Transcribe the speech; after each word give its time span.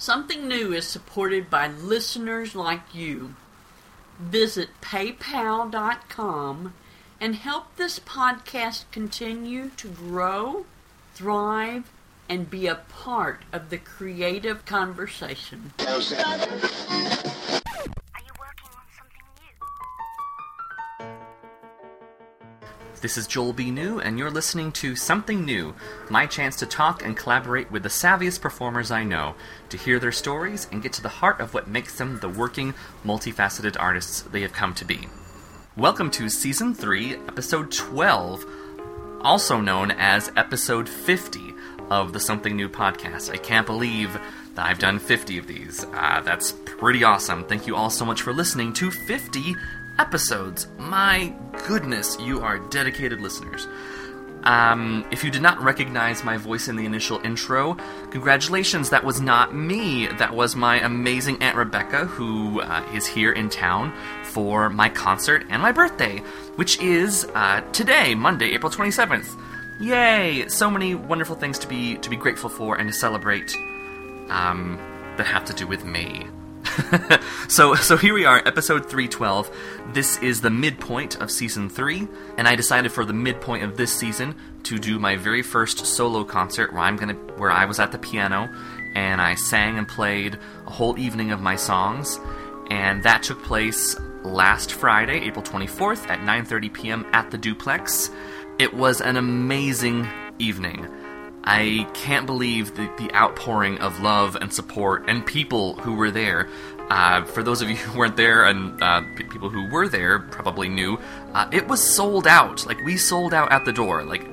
Something 0.00 0.48
New 0.48 0.72
is 0.72 0.86
supported 0.86 1.50
by 1.50 1.68
listeners 1.68 2.54
like 2.54 2.94
you. 2.94 3.34
Visit 4.18 4.70
paypal.com 4.80 6.72
and 7.20 7.34
help 7.34 7.76
this 7.76 7.98
podcast 7.98 8.84
continue 8.92 9.68
to 9.76 9.88
grow, 9.88 10.64
thrive, 11.12 11.92
and 12.30 12.48
be 12.48 12.66
a 12.66 12.76
part 12.76 13.42
of 13.52 13.68
the 13.68 13.76
creative 13.76 14.64
conversation. 14.64 15.74
This 23.00 23.16
is 23.16 23.26
Joel 23.26 23.54
B. 23.54 23.70
New, 23.70 23.98
and 23.98 24.18
you're 24.18 24.30
listening 24.30 24.72
to 24.72 24.94
Something 24.94 25.46
New, 25.46 25.74
my 26.10 26.26
chance 26.26 26.54
to 26.56 26.66
talk 26.66 27.02
and 27.02 27.16
collaborate 27.16 27.70
with 27.70 27.82
the 27.82 27.88
savviest 27.88 28.42
performers 28.42 28.90
I 28.90 29.04
know, 29.04 29.36
to 29.70 29.78
hear 29.78 29.98
their 29.98 30.12
stories 30.12 30.68
and 30.70 30.82
get 30.82 30.92
to 30.92 31.02
the 31.02 31.08
heart 31.08 31.40
of 31.40 31.54
what 31.54 31.66
makes 31.66 31.96
them 31.96 32.18
the 32.20 32.28
working, 32.28 32.74
multifaceted 33.02 33.74
artists 33.80 34.20
they 34.20 34.42
have 34.42 34.52
come 34.52 34.74
to 34.74 34.84
be. 34.84 35.08
Welcome 35.78 36.10
to 36.10 36.28
Season 36.28 36.74
3, 36.74 37.14
Episode 37.14 37.72
12, 37.72 38.44
also 39.22 39.62
known 39.62 39.92
as 39.92 40.30
Episode 40.36 40.86
50 40.86 41.54
of 41.88 42.12
the 42.12 42.20
Something 42.20 42.54
New 42.54 42.68
podcast. 42.68 43.32
I 43.32 43.38
can't 43.38 43.66
believe 43.66 44.12
that 44.56 44.66
I've 44.66 44.78
done 44.78 44.98
50 44.98 45.38
of 45.38 45.46
these. 45.46 45.84
Uh, 45.84 46.20
that's 46.22 46.52
pretty 46.52 47.02
awesome. 47.02 47.44
Thank 47.44 47.66
you 47.66 47.76
all 47.76 47.88
so 47.88 48.04
much 48.04 48.20
for 48.20 48.34
listening 48.34 48.74
to 48.74 48.90
50 48.90 49.56
episodes. 49.98 50.66
My 50.78 51.34
goodness, 51.66 52.18
you 52.20 52.40
are 52.40 52.58
dedicated 52.58 53.20
listeners. 53.20 53.66
Um, 54.44 55.04
if 55.10 55.22
you 55.22 55.30
did 55.30 55.42
not 55.42 55.60
recognize 55.60 56.24
my 56.24 56.36
voice 56.36 56.68
in 56.68 56.76
the 56.76 56.86
initial 56.86 57.20
intro, 57.24 57.76
congratulations, 58.10 58.90
that 58.90 59.04
was 59.04 59.20
not 59.20 59.54
me. 59.54 60.06
That 60.06 60.34
was 60.34 60.56
my 60.56 60.80
amazing 60.80 61.42
Aunt 61.42 61.56
Rebecca, 61.56 62.06
who 62.06 62.60
uh, 62.62 62.82
is 62.94 63.06
here 63.06 63.32
in 63.32 63.50
town 63.50 63.92
for 64.24 64.70
my 64.70 64.88
concert 64.88 65.44
and 65.50 65.60
my 65.60 65.72
birthday, 65.72 66.18
which 66.56 66.80
is 66.80 67.26
uh, 67.34 67.60
today, 67.72 68.14
Monday, 68.14 68.52
April 68.52 68.72
27th. 68.72 69.38
Yay! 69.80 70.48
So 70.48 70.70
many 70.70 70.94
wonderful 70.94 71.36
things 71.36 71.58
to 71.60 71.66
be 71.66 71.96
to 71.98 72.10
be 72.10 72.16
grateful 72.16 72.50
for 72.50 72.76
and 72.76 72.88
to 72.88 72.94
celebrate 72.94 73.54
um, 74.28 74.78
that 75.16 75.26
have 75.26 75.44
to 75.46 75.54
do 75.54 75.66
with 75.66 75.84
me. 75.84 76.26
so 77.48 77.74
so 77.74 77.96
here 77.96 78.14
we 78.14 78.24
are, 78.24 78.42
episode 78.46 78.88
312. 78.88 79.50
This 79.92 80.18
is 80.18 80.40
the 80.40 80.50
midpoint 80.50 81.20
of 81.20 81.30
season 81.30 81.68
3, 81.68 82.06
and 82.38 82.46
I 82.46 82.56
decided 82.56 82.92
for 82.92 83.04
the 83.04 83.12
midpoint 83.12 83.64
of 83.64 83.76
this 83.76 83.92
season 83.92 84.34
to 84.64 84.78
do 84.78 84.98
my 84.98 85.16
very 85.16 85.42
first 85.42 85.84
solo 85.86 86.24
concert 86.24 86.72
where 86.72 86.82
I'm 86.82 86.96
going 86.96 87.14
to 87.14 87.34
where 87.34 87.50
I 87.50 87.64
was 87.64 87.80
at 87.80 87.92
the 87.92 87.98
piano 87.98 88.48
and 88.94 89.20
I 89.20 89.34
sang 89.34 89.78
and 89.78 89.86
played 89.86 90.38
a 90.66 90.70
whole 90.70 90.98
evening 90.98 91.32
of 91.32 91.40
my 91.40 91.56
songs, 91.56 92.18
and 92.70 93.02
that 93.02 93.22
took 93.22 93.42
place 93.42 93.96
last 94.22 94.72
Friday, 94.72 95.20
April 95.20 95.44
24th 95.44 96.08
at 96.08 96.20
9:30 96.20 96.72
p.m. 96.72 97.06
at 97.12 97.30
the 97.30 97.38
Duplex. 97.38 98.10
It 98.58 98.74
was 98.74 99.00
an 99.00 99.16
amazing 99.16 100.08
evening. 100.38 100.88
I 101.44 101.88
can't 101.94 102.26
believe 102.26 102.76
the, 102.76 102.90
the 102.98 103.12
outpouring 103.14 103.78
of 103.78 104.00
love 104.00 104.36
and 104.36 104.52
support 104.52 105.04
and 105.08 105.24
people 105.24 105.74
who 105.74 105.94
were 105.94 106.10
there. 106.10 106.48
Uh, 106.90 107.24
for 107.24 107.42
those 107.42 107.62
of 107.62 107.70
you 107.70 107.76
who 107.86 107.98
weren't 107.98 108.16
there 108.16 108.44
and 108.44 108.80
uh, 108.82 109.02
p- 109.16 109.24
people 109.24 109.48
who 109.48 109.68
were 109.70 109.88
there 109.88 110.18
probably 110.18 110.68
knew, 110.68 110.98
uh, 111.34 111.48
it 111.52 111.68
was 111.68 111.82
sold 111.82 112.26
out. 112.26 112.66
Like, 112.66 112.78
we 112.84 112.96
sold 112.96 113.32
out 113.32 113.52
at 113.52 113.64
the 113.64 113.72
door. 113.72 114.02
Like, 114.04 114.26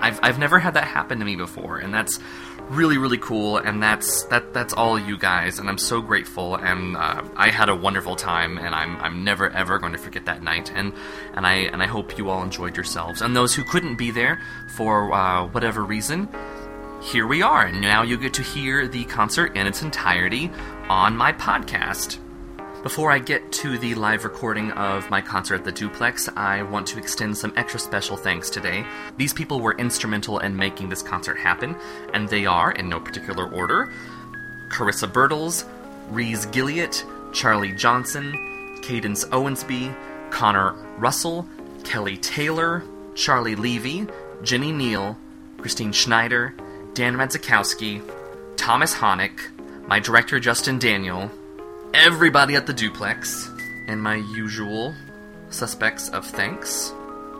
I've, 0.00 0.18
I've 0.22 0.38
never 0.38 0.58
had 0.58 0.74
that 0.74 0.84
happen 0.84 1.18
to 1.18 1.24
me 1.24 1.36
before, 1.36 1.78
and 1.78 1.92
that's 1.92 2.18
really 2.70 2.98
really 2.98 3.18
cool 3.18 3.56
and 3.56 3.82
that's 3.82 4.22
that 4.26 4.54
that's 4.54 4.72
all 4.72 4.96
you 4.96 5.18
guys 5.18 5.58
and 5.58 5.68
i'm 5.68 5.76
so 5.76 6.00
grateful 6.00 6.54
and 6.54 6.96
uh, 6.96 7.20
i 7.34 7.50
had 7.50 7.68
a 7.68 7.74
wonderful 7.74 8.14
time 8.14 8.58
and 8.58 8.76
i'm 8.76 8.96
i'm 8.98 9.24
never 9.24 9.50
ever 9.50 9.80
going 9.80 9.90
to 9.90 9.98
forget 9.98 10.24
that 10.26 10.40
night 10.40 10.70
and 10.76 10.92
and 11.34 11.44
i 11.44 11.54
and 11.54 11.82
i 11.82 11.86
hope 11.86 12.16
you 12.16 12.30
all 12.30 12.44
enjoyed 12.44 12.76
yourselves. 12.76 13.22
And 13.22 13.34
those 13.34 13.54
who 13.54 13.64
couldn't 13.64 13.96
be 13.96 14.12
there 14.12 14.40
for 14.76 15.12
uh, 15.12 15.48
whatever 15.48 15.82
reason 15.82 16.28
here 17.02 17.26
we 17.26 17.42
are 17.42 17.66
and 17.66 17.80
now 17.80 18.02
you 18.02 18.16
get 18.16 18.34
to 18.34 18.42
hear 18.42 18.86
the 18.86 19.04
concert 19.06 19.56
in 19.56 19.66
its 19.66 19.82
entirety 19.82 20.48
on 20.88 21.16
my 21.16 21.32
podcast 21.32 22.18
before 22.82 23.10
I 23.10 23.18
get 23.18 23.52
to 23.52 23.76
the 23.76 23.94
live 23.94 24.24
recording 24.24 24.70
of 24.72 25.08
my 25.10 25.20
concert 25.20 25.56
at 25.56 25.64
the 25.64 25.72
Duplex, 25.72 26.28
I 26.34 26.62
want 26.62 26.86
to 26.88 26.98
extend 26.98 27.36
some 27.36 27.52
extra 27.56 27.78
special 27.78 28.16
thanks 28.16 28.48
today. 28.48 28.86
These 29.18 29.34
people 29.34 29.60
were 29.60 29.76
instrumental 29.76 30.38
in 30.38 30.56
making 30.56 30.88
this 30.88 31.02
concert 31.02 31.36
happen, 31.36 31.76
and 32.14 32.28
they 32.28 32.46
are, 32.46 32.72
in 32.72 32.88
no 32.88 32.98
particular 32.98 33.50
order, 33.52 33.92
Carissa 34.70 35.10
Bertles, 35.10 35.66
Reese 36.10 36.46
Gilliatt, 36.46 37.04
Charlie 37.34 37.72
Johnson, 37.72 38.32
Cadence 38.82 39.26
Owensby, 39.26 39.94
Connor 40.30 40.72
Russell, 40.96 41.46
Kelly 41.84 42.16
Taylor, 42.16 42.82
Charlie 43.14 43.56
Levy, 43.56 44.06
Jenny 44.42 44.72
Neal, 44.72 45.18
Christine 45.58 45.92
Schneider, 45.92 46.54
Dan 46.94 47.14
Madzikowski, 47.14 48.02
Thomas 48.56 48.94
Honick, 48.94 49.38
my 49.86 50.00
director 50.00 50.40
Justin 50.40 50.78
Daniel, 50.78 51.30
everybody 51.94 52.54
at 52.54 52.66
the 52.66 52.72
duplex, 52.72 53.50
and 53.86 54.02
my 54.02 54.16
usual 54.16 54.94
suspects 55.50 56.08
of 56.10 56.24
thanks. 56.26 56.92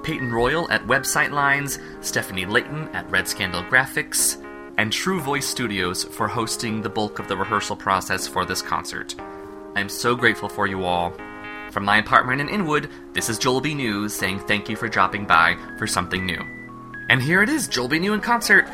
Peyton 0.03 0.33
Royal 0.33 0.71
at 0.71 0.87
Website 0.87 1.31
Lines, 1.31 1.79
Stephanie 2.01 2.47
Layton 2.47 2.89
at 2.89 3.09
Red 3.11 3.29
Scandal 3.29 3.63
Graphics, 3.65 4.45
and 4.77 4.93
True 4.93 5.21
Voice 5.21 5.47
Studios 5.47 6.05
for 6.05 6.27
hosting 6.27 6.83
the 6.83 6.89
bulk 6.89 7.19
of 7.19 7.29
the 7.29 7.37
rehearsal 7.37 7.77
process 7.77 8.27
for 8.27 8.45
this 8.45 8.63
concert. 8.63 9.15
I'm 9.77 9.89
so 9.89 10.17
grateful 10.17 10.49
for 10.49 10.67
you 10.67 10.85
all. 10.85 11.13
From 11.71 11.85
my 11.85 11.99
apartment 11.99 12.41
in 12.41 12.49
Inwood, 12.49 12.91
this 13.13 13.29
is 13.29 13.39
Joel 13.39 13.61
B. 13.61 13.75
News 13.75 14.13
saying 14.15 14.41
thank 14.41 14.69
you 14.69 14.75
for 14.75 14.89
dropping 14.89 15.27
by 15.27 15.57
for 15.79 15.87
something 15.87 16.27
new. 16.27 16.43
And 17.09 17.23
here 17.23 17.43
it 17.43 17.49
is, 17.49 17.69
Joel 17.69 17.89
B. 17.89 17.99
New 17.99 18.15
in 18.15 18.21
concert. 18.21 18.67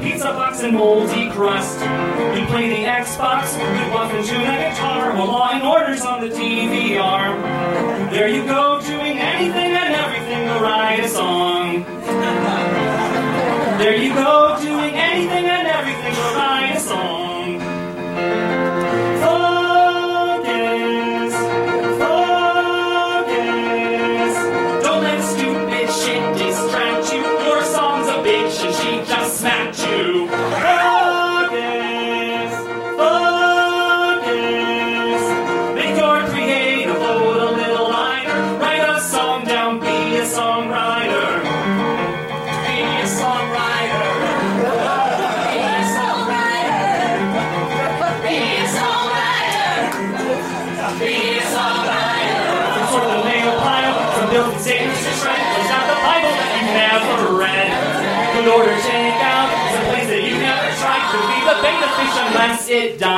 Pizza 0.00 0.32
box 0.32 0.62
and 0.62 0.74
moldy 0.76 1.30
crust. 1.30 1.80
You 1.80 2.46
play 2.46 2.68
the 2.68 2.84
Xbox, 2.84 3.58
you 3.58 3.92
often 3.92 4.24
tune 4.24 4.40
a 4.42 4.70
guitar, 4.70 5.12
while 5.14 5.26
Law 5.26 5.50
and 5.52 5.64
Order's 5.64 6.02
on 6.02 6.20
the 6.20 6.28
DVR. 6.28 8.10
There 8.10 8.28
you 8.28 8.44
go, 8.44 8.80
doing 8.80 9.18
anything 9.18 9.72
and 9.72 9.94
everything 9.94 10.46
to 10.48 10.60
write 10.60 11.00
a 11.00 11.08
song. 11.08 11.84
There 13.78 13.96
you 13.96 14.14
go, 14.14 14.58
doing 14.60 14.94
anything 14.94 15.44
and 15.46 15.68
everything 15.68 16.14
to 16.14 16.36
write 16.36 16.76
a 16.76 16.80
song. 16.80 17.17
It 62.88 62.98
died. 62.98 63.17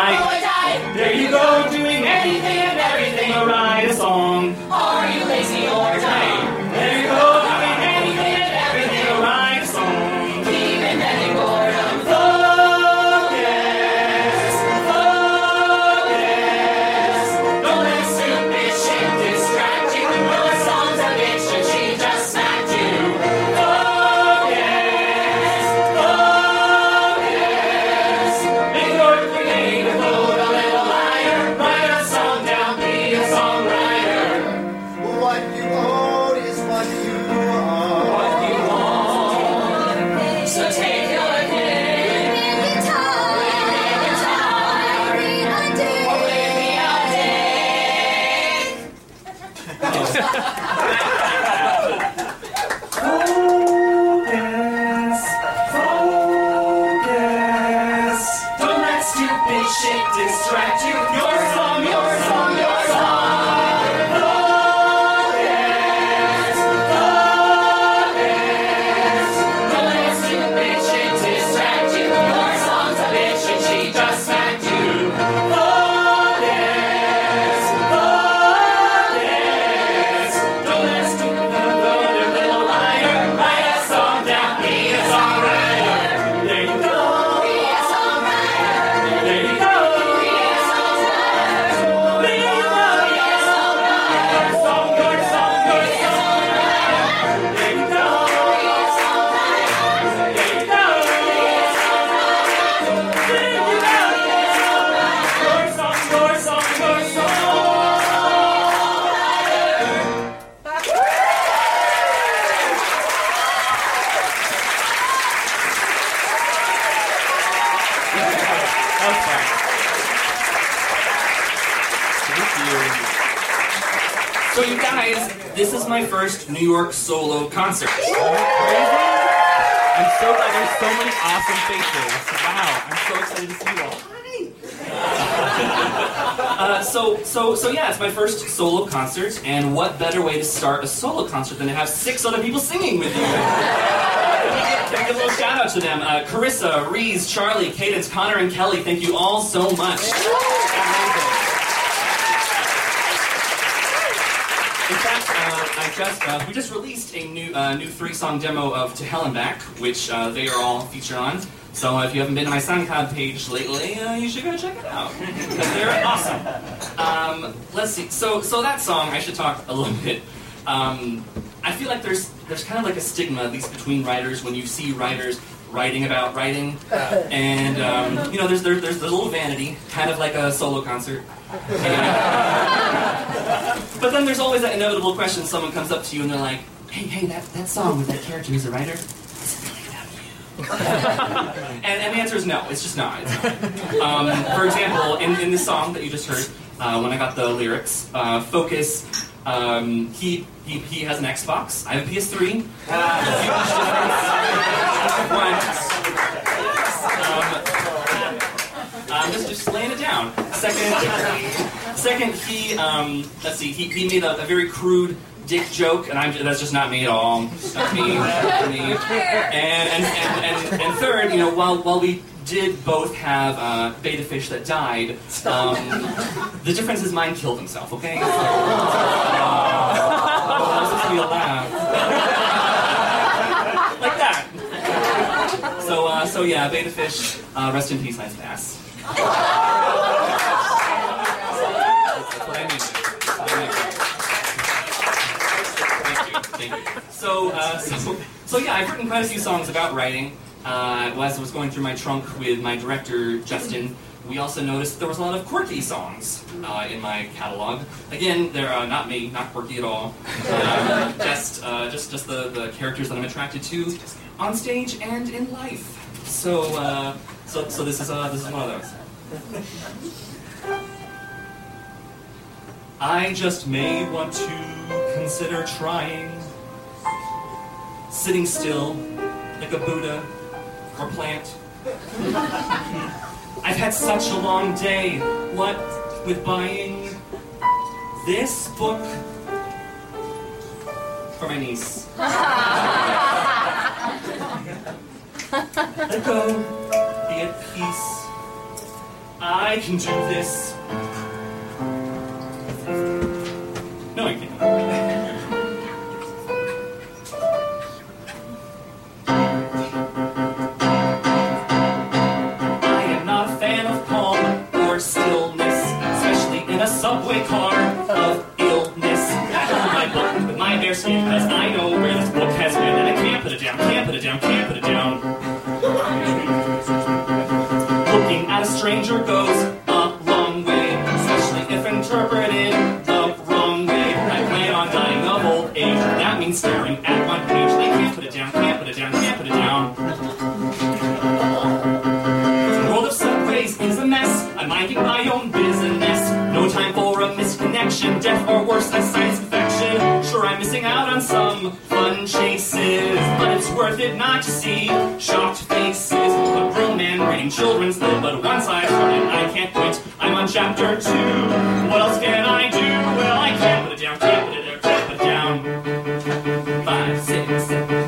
New 126.61 126.69
York 126.69 126.93
solo 126.93 127.49
concert. 127.49 127.89
I'm 127.89 128.05
so 130.21 130.29
glad 130.37 130.53
there's 130.53 130.77
so 130.79 130.93
many 130.99 131.11
awesome 131.25 131.57
faces. 131.67 132.13
Wow, 132.45 132.85
I'm 132.87 133.01
so 133.09 133.15
excited 133.19 133.49
to 133.49 133.55
see 133.57 133.73
you 133.77 133.83
all. 133.83 133.97
Uh, 136.61 136.83
so, 136.83 137.17
so, 137.23 137.55
so 137.55 137.71
yeah, 137.71 137.89
it's 137.89 137.99
my 137.99 138.11
first 138.11 138.47
solo 138.51 138.87
concert, 138.87 139.41
and 139.47 139.75
what 139.75 139.99
better 139.99 140.21
way 140.21 140.37
to 140.37 140.45
start 140.45 140.85
a 140.85 140.87
solo 140.87 141.27
concert 141.27 141.57
than 141.57 141.67
to 141.67 141.73
have 141.73 141.89
six 141.89 142.27
other 142.27 142.43
people 142.43 142.61
singing 142.61 142.99
with 142.99 143.17
you? 143.17 143.23
Can 143.23 143.33
I 144.99 145.05
give 145.07 145.17
a 145.17 145.19
little 145.19 145.31
shout 145.31 145.65
out 145.65 145.71
to 145.71 145.81
them? 145.81 146.03
Uh, 146.03 146.25
Carissa, 146.27 146.91
Reese, 146.91 147.27
Charlie, 147.27 147.71
Cadence, 147.71 148.07
Connor, 148.07 148.37
and 148.37 148.53
Kelly. 148.53 148.83
Thank 148.83 149.01
you 149.01 149.17
all 149.17 149.41
so 149.41 149.71
much. 149.71 150.03
Amazing. 150.03 150.21
In 154.91 154.97
fact, 154.97 155.31
uh, 156.01 156.19
uh, 156.27 156.45
we 156.49 156.55
just 156.55 156.73
released 156.73 157.15
a 157.15 157.29
new 157.29 157.55
uh, 157.55 157.75
new 157.75 157.87
three 157.87 158.15
song 158.15 158.39
demo 158.39 158.73
of 158.75 158.95
To 158.95 159.05
Hell 159.05 159.25
and 159.25 159.35
Back, 159.35 159.61
which 159.79 160.11
uh, 160.11 160.31
they 160.31 160.49
are 160.49 160.57
all 160.57 160.81
featured 160.81 161.19
on. 161.19 161.41
So 161.73 161.97
uh, 161.97 162.07
if 162.07 162.15
you 162.15 162.21
haven't 162.21 162.35
been 162.35 162.45
to 162.45 162.51
my 162.51 162.59
SoundCloud 162.59 163.15
page 163.15 163.49
lately, 163.49 163.95
uh, 163.95 164.15
you 164.15 164.29
should 164.29 164.45
go 164.45 164.57
check 164.57 164.77
it 164.77 164.85
out 164.87 165.13
because 165.21 165.57
they're 165.75 166.07
awesome. 166.07 166.47
Um, 166.99 167.55
let's 167.75 167.93
see. 167.93 168.09
So 168.09 168.41
so 168.41 168.63
that 168.63 168.81
song, 168.81 169.11
I 169.11 169.21
should 169.21 169.35
talk 169.35 169.65
a 169.69 169.75
little 169.75 169.95
bit. 170.03 170.23
Um, 170.67 171.25
I 171.63 171.73
feel 171.73 171.89
like 171.89 172.03
there's 172.03 172.31
there's 172.49 172.65
kind 172.65 172.79
of 172.79 172.85
like 172.87 172.97
a 172.97 173.01
stigma, 173.01 173.43
at 173.43 173.53
least 173.53 173.71
between 173.71 174.05
writers, 174.05 174.43
when 174.43 174.55
you 174.55 174.67
see 174.67 174.93
writers 174.93 175.41
writing 175.71 176.05
about 176.05 176.35
writing, 176.35 176.77
and 176.93 177.81
um, 177.81 178.33
you 178.33 178.39
know, 178.39 178.49
there's 178.49 178.63
there, 178.63 178.81
there's 178.81 179.03
a 179.03 179.05
little 179.05 179.29
vanity, 179.29 179.77
kind 179.91 180.11
of 180.11 180.19
like 180.19 180.35
a 180.35 180.51
solo 180.51 180.83
concert. 180.83 181.23
But 184.01 184.13
then 184.13 184.25
there's 184.25 184.39
always 184.39 184.63
that 184.63 184.75
inevitable 184.75 185.15
question. 185.15 185.45
Someone 185.45 185.73
comes 185.73 185.91
up 185.93 186.05
to 186.05 186.17
you 186.17 186.23
and 186.23 186.31
they're 186.31 186.39
like, 186.39 186.61
"Hey, 186.91 187.07
hey, 187.07 187.27
that, 187.27 187.45
that 187.53 187.69
song 187.69 187.99
with 187.99 188.07
that 188.07 188.23
character 188.23 188.53
who's 188.53 188.65
a 188.65 188.71
writer, 188.71 188.93
is 188.93 189.63
it 189.63 189.71
really 189.71 189.89
about 189.89 190.09
you?" 190.15 190.65
and, 191.85 191.85
and 191.85 192.15
the 192.15 192.21
answer 192.21 192.37
is 192.37 192.47
no. 192.47 192.65
It's 192.71 192.83
just 192.83 192.97
not. 192.97 193.21
It's 193.23 193.43
not. 193.43 194.01
Um, 194.01 194.31
for 194.57 194.65
example, 194.65 195.17
in, 195.17 195.39
in 195.41 195.51
this 195.51 195.65
song 195.65 195.93
that 195.95 196.03
you 196.05 196.11
just 196.11 196.27
heard, 196.27 196.47
uh, 196.81 197.01
when 197.01 197.13
I 197.13 197.19
got 197.19 197.37
the 197.37 197.49
lyrics, 197.49 198.09
uh, 198.15 198.41
focus. 198.41 199.05
Um, 199.47 200.09
he, 200.09 200.47
he 200.67 200.81
he 200.81 201.05
has 201.05 201.19
an 201.19 201.25
Xbox. 201.25 201.87
I 201.87 201.95
have 201.95 202.07
a 202.07 202.11
PS3. 202.11 202.63
Uh. 202.89 203.25
One. 206.27 206.30
Um, 209.21 209.33
just 209.33 209.49
just 209.49 209.71
laying 209.73 209.91
it 209.91 209.99
down. 209.99 210.33
Second, 210.53 210.95
second 211.95 212.35
he 212.35 212.75
um, 212.79 213.23
let's 213.45 213.57
see, 213.59 213.71
he, 213.71 213.85
he 213.89 214.09
made 214.09 214.25
a, 214.25 214.43
a 214.43 214.47
very 214.47 214.67
crude 214.69 215.15
dick 215.47 215.69
joke, 215.71 216.09
and 216.09 216.19
I'm 216.19 216.33
that's 216.43 216.61
just 216.61 216.73
not 216.73 216.91
me 216.91 217.05
at 217.05 217.11
all. 217.11 217.43
Not 217.43 217.95
me, 217.95 218.15
not 218.15 218.71
me. 218.71 218.79
And 218.81 219.89
and, 219.91 220.05
and, 220.05 220.45
and 220.45 220.81
and 220.81 220.95
third, 220.99 221.33
you 221.33 221.39
know, 221.39 221.51
while 221.55 221.83
while 221.83 222.01
we 222.01 222.23
did 222.47 222.83
both 222.85 223.15
have 223.15 223.57
uh, 223.59 223.93
betta 224.03 224.25
fish 224.25 224.49
that 224.49 224.65
died, 224.65 225.19
um, 225.45 225.75
the 226.65 226.73
difference 226.73 227.03
is 227.03 227.13
mine 227.13 227.35
killed 227.35 227.59
himself. 227.59 227.93
Okay. 227.93 228.17
So, 228.17 228.23
uh, 228.23 228.31
that 230.49 230.61
was 230.61 230.89
supposed 230.89 231.05
to 231.05 231.11
be 231.11 231.19
a 231.19 231.27
laugh. 231.27 231.71
like 234.01 234.17
that. 234.17 234.47
So, 235.83 236.07
uh, 236.07 236.25
so 236.25 236.43
yeah, 236.45 236.71
Betta 236.71 236.89
Fish, 236.91 237.39
uh, 237.55 237.71
rest 237.75 237.91
in 237.93 237.99
peace, 238.03 238.17
nice 238.17 238.35
Pass. 238.37 238.90
So, 247.11 247.51
uh, 247.53 247.79
so, 247.79 248.17
so 248.47 248.59
yeah, 248.59 248.75
I've 248.75 248.91
written 248.91 249.07
quite 249.07 249.25
a 249.25 249.29
few 249.29 249.39
songs 249.39 249.69
about 249.69 249.95
writing. 249.95 250.37
Uh, 250.65 251.13
as 251.17 251.37
I 251.37 251.41
was 251.41 251.51
going 251.51 251.71
through 251.71 251.83
my 251.83 251.95
trunk 251.95 252.39
with 252.39 252.61
my 252.61 252.77
director, 252.77 253.39
Justin, 253.43 253.95
we 254.29 254.39
also 254.39 254.63
noticed 254.63 254.99
there 254.99 255.09
was 255.09 255.19
a 255.19 255.23
lot 255.23 255.39
of 255.39 255.47
quirky 255.47 255.81
songs 255.81 256.45
uh, 256.65 256.89
in 256.91 257.01
my 257.01 257.29
catalog. 257.37 257.83
Again, 258.11 258.53
they're 258.53 258.73
uh, 258.73 258.87
not 258.87 259.09
me, 259.09 259.29
not 259.29 259.53
quirky 259.53 259.79
at 259.79 259.85
all. 259.85 260.15
Uh, 260.47 261.13
just, 261.19 261.65
uh, 261.65 261.91
just, 261.91 262.11
just 262.11 262.27
the, 262.27 262.49
the 262.49 262.69
characters 262.73 263.09
that 263.09 263.19
I'm 263.19 263.25
attracted 263.25 263.63
to 263.65 263.99
on 264.39 264.55
stage 264.55 265.01
and 265.01 265.29
in 265.31 265.51
life. 265.53 266.27
So, 266.27 266.63
uh, 266.77 267.17
so, 267.51 267.69
so 267.69 267.85
this 267.85 268.01
is 268.01 268.11
uh, 268.11 268.29
this 268.29 268.47
is 268.47 268.53
one 268.53 268.71
of 268.71 268.81
those. 268.81 268.93
I 273.01 273.33
just 273.33 273.67
may 273.67 274.09
want 274.09 274.33
to 274.35 275.13
consider 275.15 275.65
trying 275.65 276.31
sitting 278.09 278.47
still 278.47 278.95
like 279.61 279.73
a 279.73 279.79
Buddha 279.79 280.23
or 281.01 281.09
plant. 281.09 281.57
I've 283.65 283.77
had 283.77 283.93
such 283.95 284.31
a 284.31 284.37
long 284.37 284.77
day. 284.77 285.19
What 285.55 285.77
with 286.25 286.45
buying 286.45 287.11
this 288.27 288.69
book 288.79 289.05
for 291.39 291.49
my 291.49 291.59
niece. 291.59 292.07
Let 295.53 296.25
go, 296.25 297.10
at 297.51 297.61
peace. 297.75 298.27
I 299.41 299.81
can 299.83 299.97
do 299.97 300.13
this. 300.31 300.75
No, 304.17 304.27
I 304.27 304.35
can't. 304.35 304.63
I 312.83 313.03
am 313.03 313.27
not 313.27 313.51
a 313.51 313.57
fan 313.57 313.87
of 313.87 314.07
calm 314.07 314.39
or 314.75 315.01
stillness, 315.01 315.81
especially 316.17 316.73
in 316.73 316.81
a 316.81 316.87
subway 316.87 317.45
car 317.45 317.75
of 318.11 318.47
illness. 318.59 319.31
I 319.33 320.47
with 320.47 320.59
my 320.59 320.77
bare 320.77 320.95
skin 320.95 321.27
I 321.27 321.77
know 321.77 321.91
where 321.91 322.15
this 322.15 322.31
book 322.31 322.51
has 322.51 322.75
been, 322.75 322.85
and 322.85 323.09
I 323.09 323.15
can't 323.23 323.43
put 323.43 323.53
it 323.53 323.61
down, 323.61 323.79
can't 323.79 324.07
put 324.07 324.15
it 324.15 324.21
down, 324.21 324.41
can't 324.41 324.69
put 324.69 324.77
it 324.77 324.80
down. 324.80 324.80
Goes 329.27 329.63
a 329.87 330.19
long 330.25 330.65
way, 330.65 330.95
especially 330.95 331.75
if 331.77 331.87
interpreted 331.87 332.73
the 333.05 333.35
wrong 333.47 333.87
way. 333.87 334.15
I 334.15 334.45
plan 334.49 334.75
on 334.75 334.89
dying 334.89 335.29
of 335.29 335.45
old 335.45 335.77
age. 335.77 335.95
That 335.95 336.41
means 336.41 336.59
staring 336.59 337.05
at 337.05 337.29
one 337.29 337.47
page. 337.47 337.71
They 337.77 337.91
can't 337.97 338.15
put 338.15 338.25
it 338.25 338.33
down, 338.33 338.51
can't 338.51 338.79
put 338.81 338.89
it 338.89 338.97
down, 338.97 339.13
can't 339.13 339.37
put 339.39 339.47
it 339.47 339.51
down. 339.51 339.95
The 342.75 342.91
world 342.91 343.05
of 343.05 343.13
subways 343.13 343.79
is 343.81 343.99
a 343.99 344.07
mess. 344.07 344.49
I'm 344.57 344.69
minding 344.69 344.97
my 344.97 345.29
own 345.29 345.51
business. 345.53 346.31
No 346.53 346.69
time 346.69 346.95
for 346.95 347.21
a 347.21 347.29
misconnection, 347.29 348.21
death 348.21 348.49
or 348.49 348.65
worse, 348.65 348.89
a 348.89 349.03
sinus 349.03 349.39
infection. 349.39 350.25
Sure, 350.25 350.45
I'm 350.47 350.59
missing 350.59 350.85
out 350.85 351.09
on 351.09 351.21
some 351.21 351.73
fun 351.73 352.27
chases, 352.27 353.19
but 353.39 353.57
it's 353.57 353.71
worth 353.71 354.01
it 354.01 354.17
not 354.17 354.43
to 354.43 354.51
see 354.51 354.89
shocked 355.21 355.63
faces. 355.65 356.20
Man 357.21 357.29
reading 357.29 357.51
children's 357.51 358.01
lit, 358.01 358.23
but 358.23 358.43
once 358.43 358.67
I 358.67 358.87
started, 358.87 359.29
I 359.29 359.53
can't 359.53 359.75
quit. 359.75 360.03
I'm 360.21 360.35
on 360.35 360.49
chapter 360.49 360.99
two. 360.99 361.11
What 361.91 362.01
else 362.01 362.19
can 362.19 362.45
I 362.47 362.71
do? 362.71 362.79
Well, 362.79 363.41
I 363.41 363.51
can't 363.59 363.89
put 363.89 363.99
it 363.99 364.03
down, 364.03 364.19
can't 364.19 364.49
put 364.49 364.57
it 364.59 364.65
down, 364.65 364.81
can't 364.81 365.07
put 365.07 365.17
it 365.17 365.19
down. 365.19 366.85
Five, 366.85 367.21
six, 367.21 367.67
seven! 367.67 368.07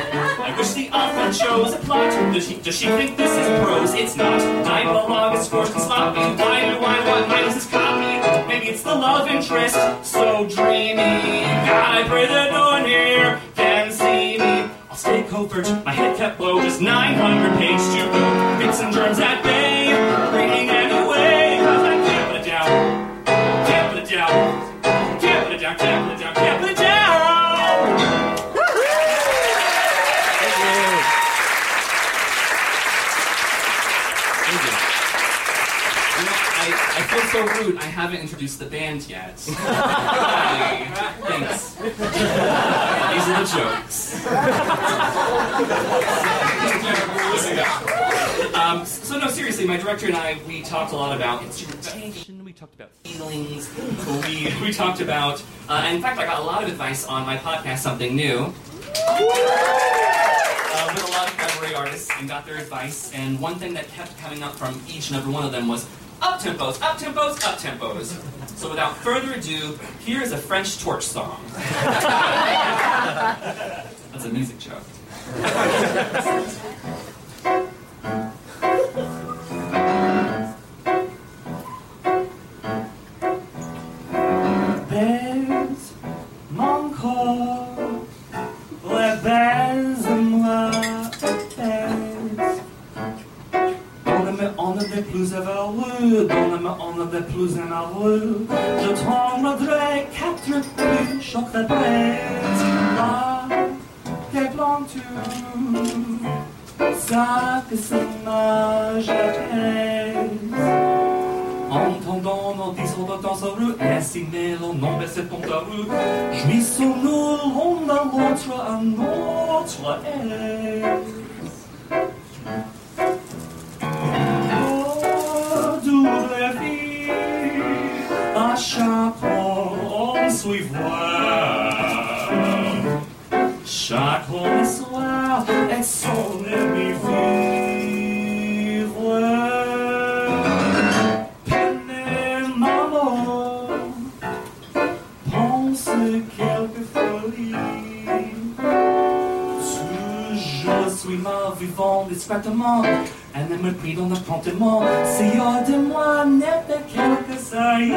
I 0.42 0.54
wish 0.56 0.72
the 0.72 0.90
author 0.90 1.32
chose 1.38 1.74
a 1.74 1.78
plot. 1.78 2.32
Does 2.32 2.48
she, 2.48 2.56
does 2.56 2.78
she 2.78 2.86
think 2.86 3.16
this 3.16 3.29
Love 9.10 9.28
interest, 9.28 9.74
so 10.04 10.46
dreamy. 10.46 11.42
God, 11.66 11.90
I 11.98 12.04
pray 12.06 12.26
that 12.28 12.52
no 12.52 12.66
one 12.66 12.84
here 12.84 13.40
can 13.56 13.90
see 13.90 14.38
me. 14.38 14.70
I'll 14.88 14.96
stay 14.96 15.24
covert, 15.24 15.66
my 15.84 15.90
head 15.90 16.16
kept 16.16 16.38
low, 16.38 16.62
just 16.62 16.80
900 16.80 17.58
pages 17.58 17.88
to 17.88 18.06
go. 18.06 18.58
Bits 18.60 18.80
and 18.80 18.94
germs 18.94 19.18
at 19.18 19.42
bay, 19.42 19.59
haven't 38.00 38.20
introduced 38.20 38.58
the 38.58 38.66
band 38.66 39.08
yet. 39.08 39.38
Thanks. 41.28 41.74
These 41.74 41.90
are 43.28 43.40
the 43.40 43.46
jokes. 43.56 44.24
um, 48.54 48.86
so 48.86 49.18
no, 49.18 49.28
seriously, 49.28 49.66
my 49.66 49.76
director 49.76 50.06
and 50.06 50.16
I, 50.16 50.38
we 50.46 50.62
talked 50.62 50.92
a 50.92 50.96
lot 50.96 51.14
about 51.14 51.42
instrumentation. 51.42 52.44
We 52.44 52.52
talked 52.52 52.74
about 52.74 52.90
feelings. 53.04 53.68
We 54.24 54.54
we 54.62 54.72
talked 54.72 55.00
about, 55.00 55.42
uh, 55.68 55.82
and 55.84 55.96
in 55.96 56.02
fact, 56.02 56.18
I 56.18 56.24
got 56.24 56.40
a 56.40 56.44
lot 56.44 56.62
of 56.62 56.68
advice 56.68 57.06
on 57.06 57.26
my 57.26 57.36
podcast, 57.36 57.78
Something 57.78 58.16
New. 58.16 58.52
Uh, 60.72 60.92
with 60.94 61.08
a 61.08 61.10
lot 61.12 61.28
of 61.28 61.40
artists 61.74 62.10
and 62.18 62.28
got 62.28 62.46
their 62.46 62.56
advice. 62.56 63.12
And 63.14 63.40
one 63.40 63.56
thing 63.56 63.74
that 63.74 63.88
kept 63.88 64.16
coming 64.18 64.42
up 64.42 64.54
from 64.54 64.80
each 64.88 65.08
and 65.08 65.18
every 65.18 65.32
one 65.32 65.44
of 65.44 65.52
them 65.52 65.66
was 65.66 65.86
up 66.20 66.40
tempos, 66.40 66.80
up 66.82 66.98
tempos, 66.98 67.42
up 67.44 67.58
tempos. 67.58 68.14
So 68.56 68.68
without 68.70 68.96
further 68.98 69.32
ado, 69.32 69.78
here 70.00 70.22
is 70.22 70.32
a 70.32 70.38
French 70.38 70.80
torch 70.80 71.04
song. 71.04 71.42
That's 74.12 74.24
a 74.24 74.28
music 74.28 74.58
joke. 74.58 74.82
Je 153.62 153.66
suis 153.66 153.66
mort 153.66 153.66
vivant 153.66 153.66
discrètement, 153.66 153.66
Elle 153.66 153.66
ne 153.66 153.70
me 153.70 153.74
prit 153.74 153.94
dans 153.94 154.08
le 154.08 154.16
contentement, 154.16 154.82
si 155.04 155.38
hors 155.38 155.62
de 155.66 155.76
moi 155.86 156.24
n'était 156.24 156.84
quelque 156.94 157.38
saillie. 157.38 157.92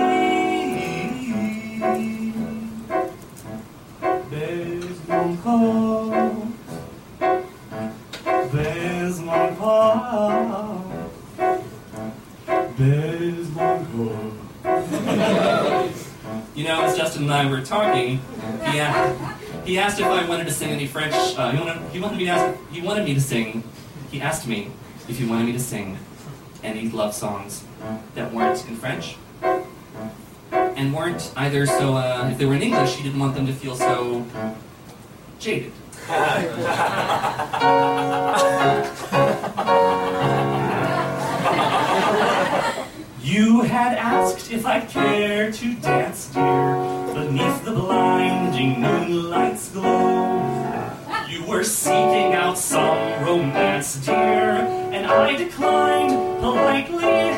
Baise 4.32 5.00
mon 5.08 5.36
corps, 5.38 6.12
baise 8.52 9.20
mon 9.22 9.48
corps, 9.60 10.82
baise 12.78 13.48
mon 13.56 13.86
corps. 13.86 14.34
You 16.56 16.66
know, 16.66 16.82
as 16.84 16.98
Justin 16.98 17.24
and 17.24 17.32
I 17.34 17.46
were 17.50 17.62
talking, 17.62 18.20
he, 18.66 18.78
a- 18.80 19.16
he 19.66 19.80
asked 19.80 20.00
if 20.00 20.06
I 20.06 20.26
wanted 20.28 20.46
to 20.48 20.54
sing 20.54 20.70
any 20.70 20.88
French. 20.88 21.14
Uh, 21.38 21.52
he, 21.52 21.60
wanted, 21.60 21.82
he 21.92 22.00
wanted 22.00 22.18
me 22.18 22.26
to 22.26 22.32
ask, 22.32 22.58
he 22.72 22.82
wanted 22.82 23.06
me 23.06 23.14
to 23.16 23.22
sing. 23.22 23.64
He 24.12 24.22
asked 24.22 24.48
me 24.48 24.70
if 25.08 25.18
he 25.20 25.26
wanted 25.26 25.46
me 25.46 25.52
to 25.54 25.60
sing 25.60 25.98
any 26.64 26.90
love 26.90 27.14
songs 27.14 27.64
that 28.16 28.34
weren't 28.34 28.68
in 28.68 28.76
French 28.78 29.18
and 30.52 30.94
weren't 30.94 31.32
either 31.36 31.66
so. 31.66 31.96
Uh, 31.96 32.30
if 32.32 32.38
they 32.38 32.46
were 32.46 32.56
in 32.56 32.62
English, 32.62 32.96
he 32.96 33.04
didn't 33.04 33.20
want 33.20 33.36
them 33.36 33.46
to 33.48 33.54
feel 33.54 33.76
so 33.76 34.26
jaded. 35.40 35.72
You 43.22 43.62
had 43.62 43.98
asked 43.98 44.52
if 44.52 44.66
I'd 44.66 44.90
care 44.90 45.52
to 45.52 45.76
dance, 45.76 46.28
dear, 46.28 47.14
beneath 47.14 47.66
the 47.66 47.72
blinding 47.72 48.82
moonlight's 48.82 49.70
glow. 49.70 50.92
You 51.30 51.46
were 51.46 51.64
seeking 51.64 52.34
out 52.34 52.58
some 52.58 53.24
romance, 53.24 53.96
dear, 53.96 54.83
and 55.04 55.12
I 55.12 55.36
declined 55.36 56.40
politely. 56.40 57.32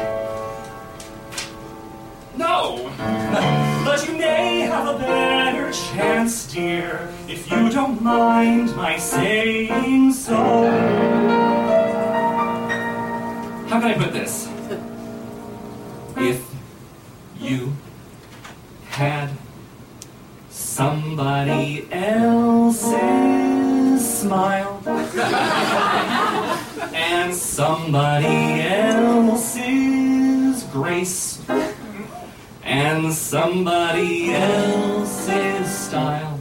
No, 2.37 2.91
but 3.85 4.07
you 4.07 4.17
may 4.17 4.59
have 4.59 4.95
a 4.95 4.99
better 4.99 5.71
chance, 5.71 6.51
dear, 6.53 7.09
if 7.27 7.49
you 7.49 7.71
don't 7.71 8.01
mind 8.03 8.75
my 8.75 8.97
saying 8.97 10.13
so. 10.13 10.35
How 13.67 13.79
can 13.81 13.91
I 13.91 13.93
put 13.97 14.13
this? 14.13 14.47
if 16.17 16.41
you 17.41 17.73
had 18.87 19.29
somebody 20.49 21.85
else's 21.91 22.99
smile 24.19 24.81
somebody 27.35 28.61
else's 28.61 30.63
grace 30.71 31.41
and 32.63 33.13
somebody 33.13 34.33
else's 34.33 35.77
style 35.77 36.39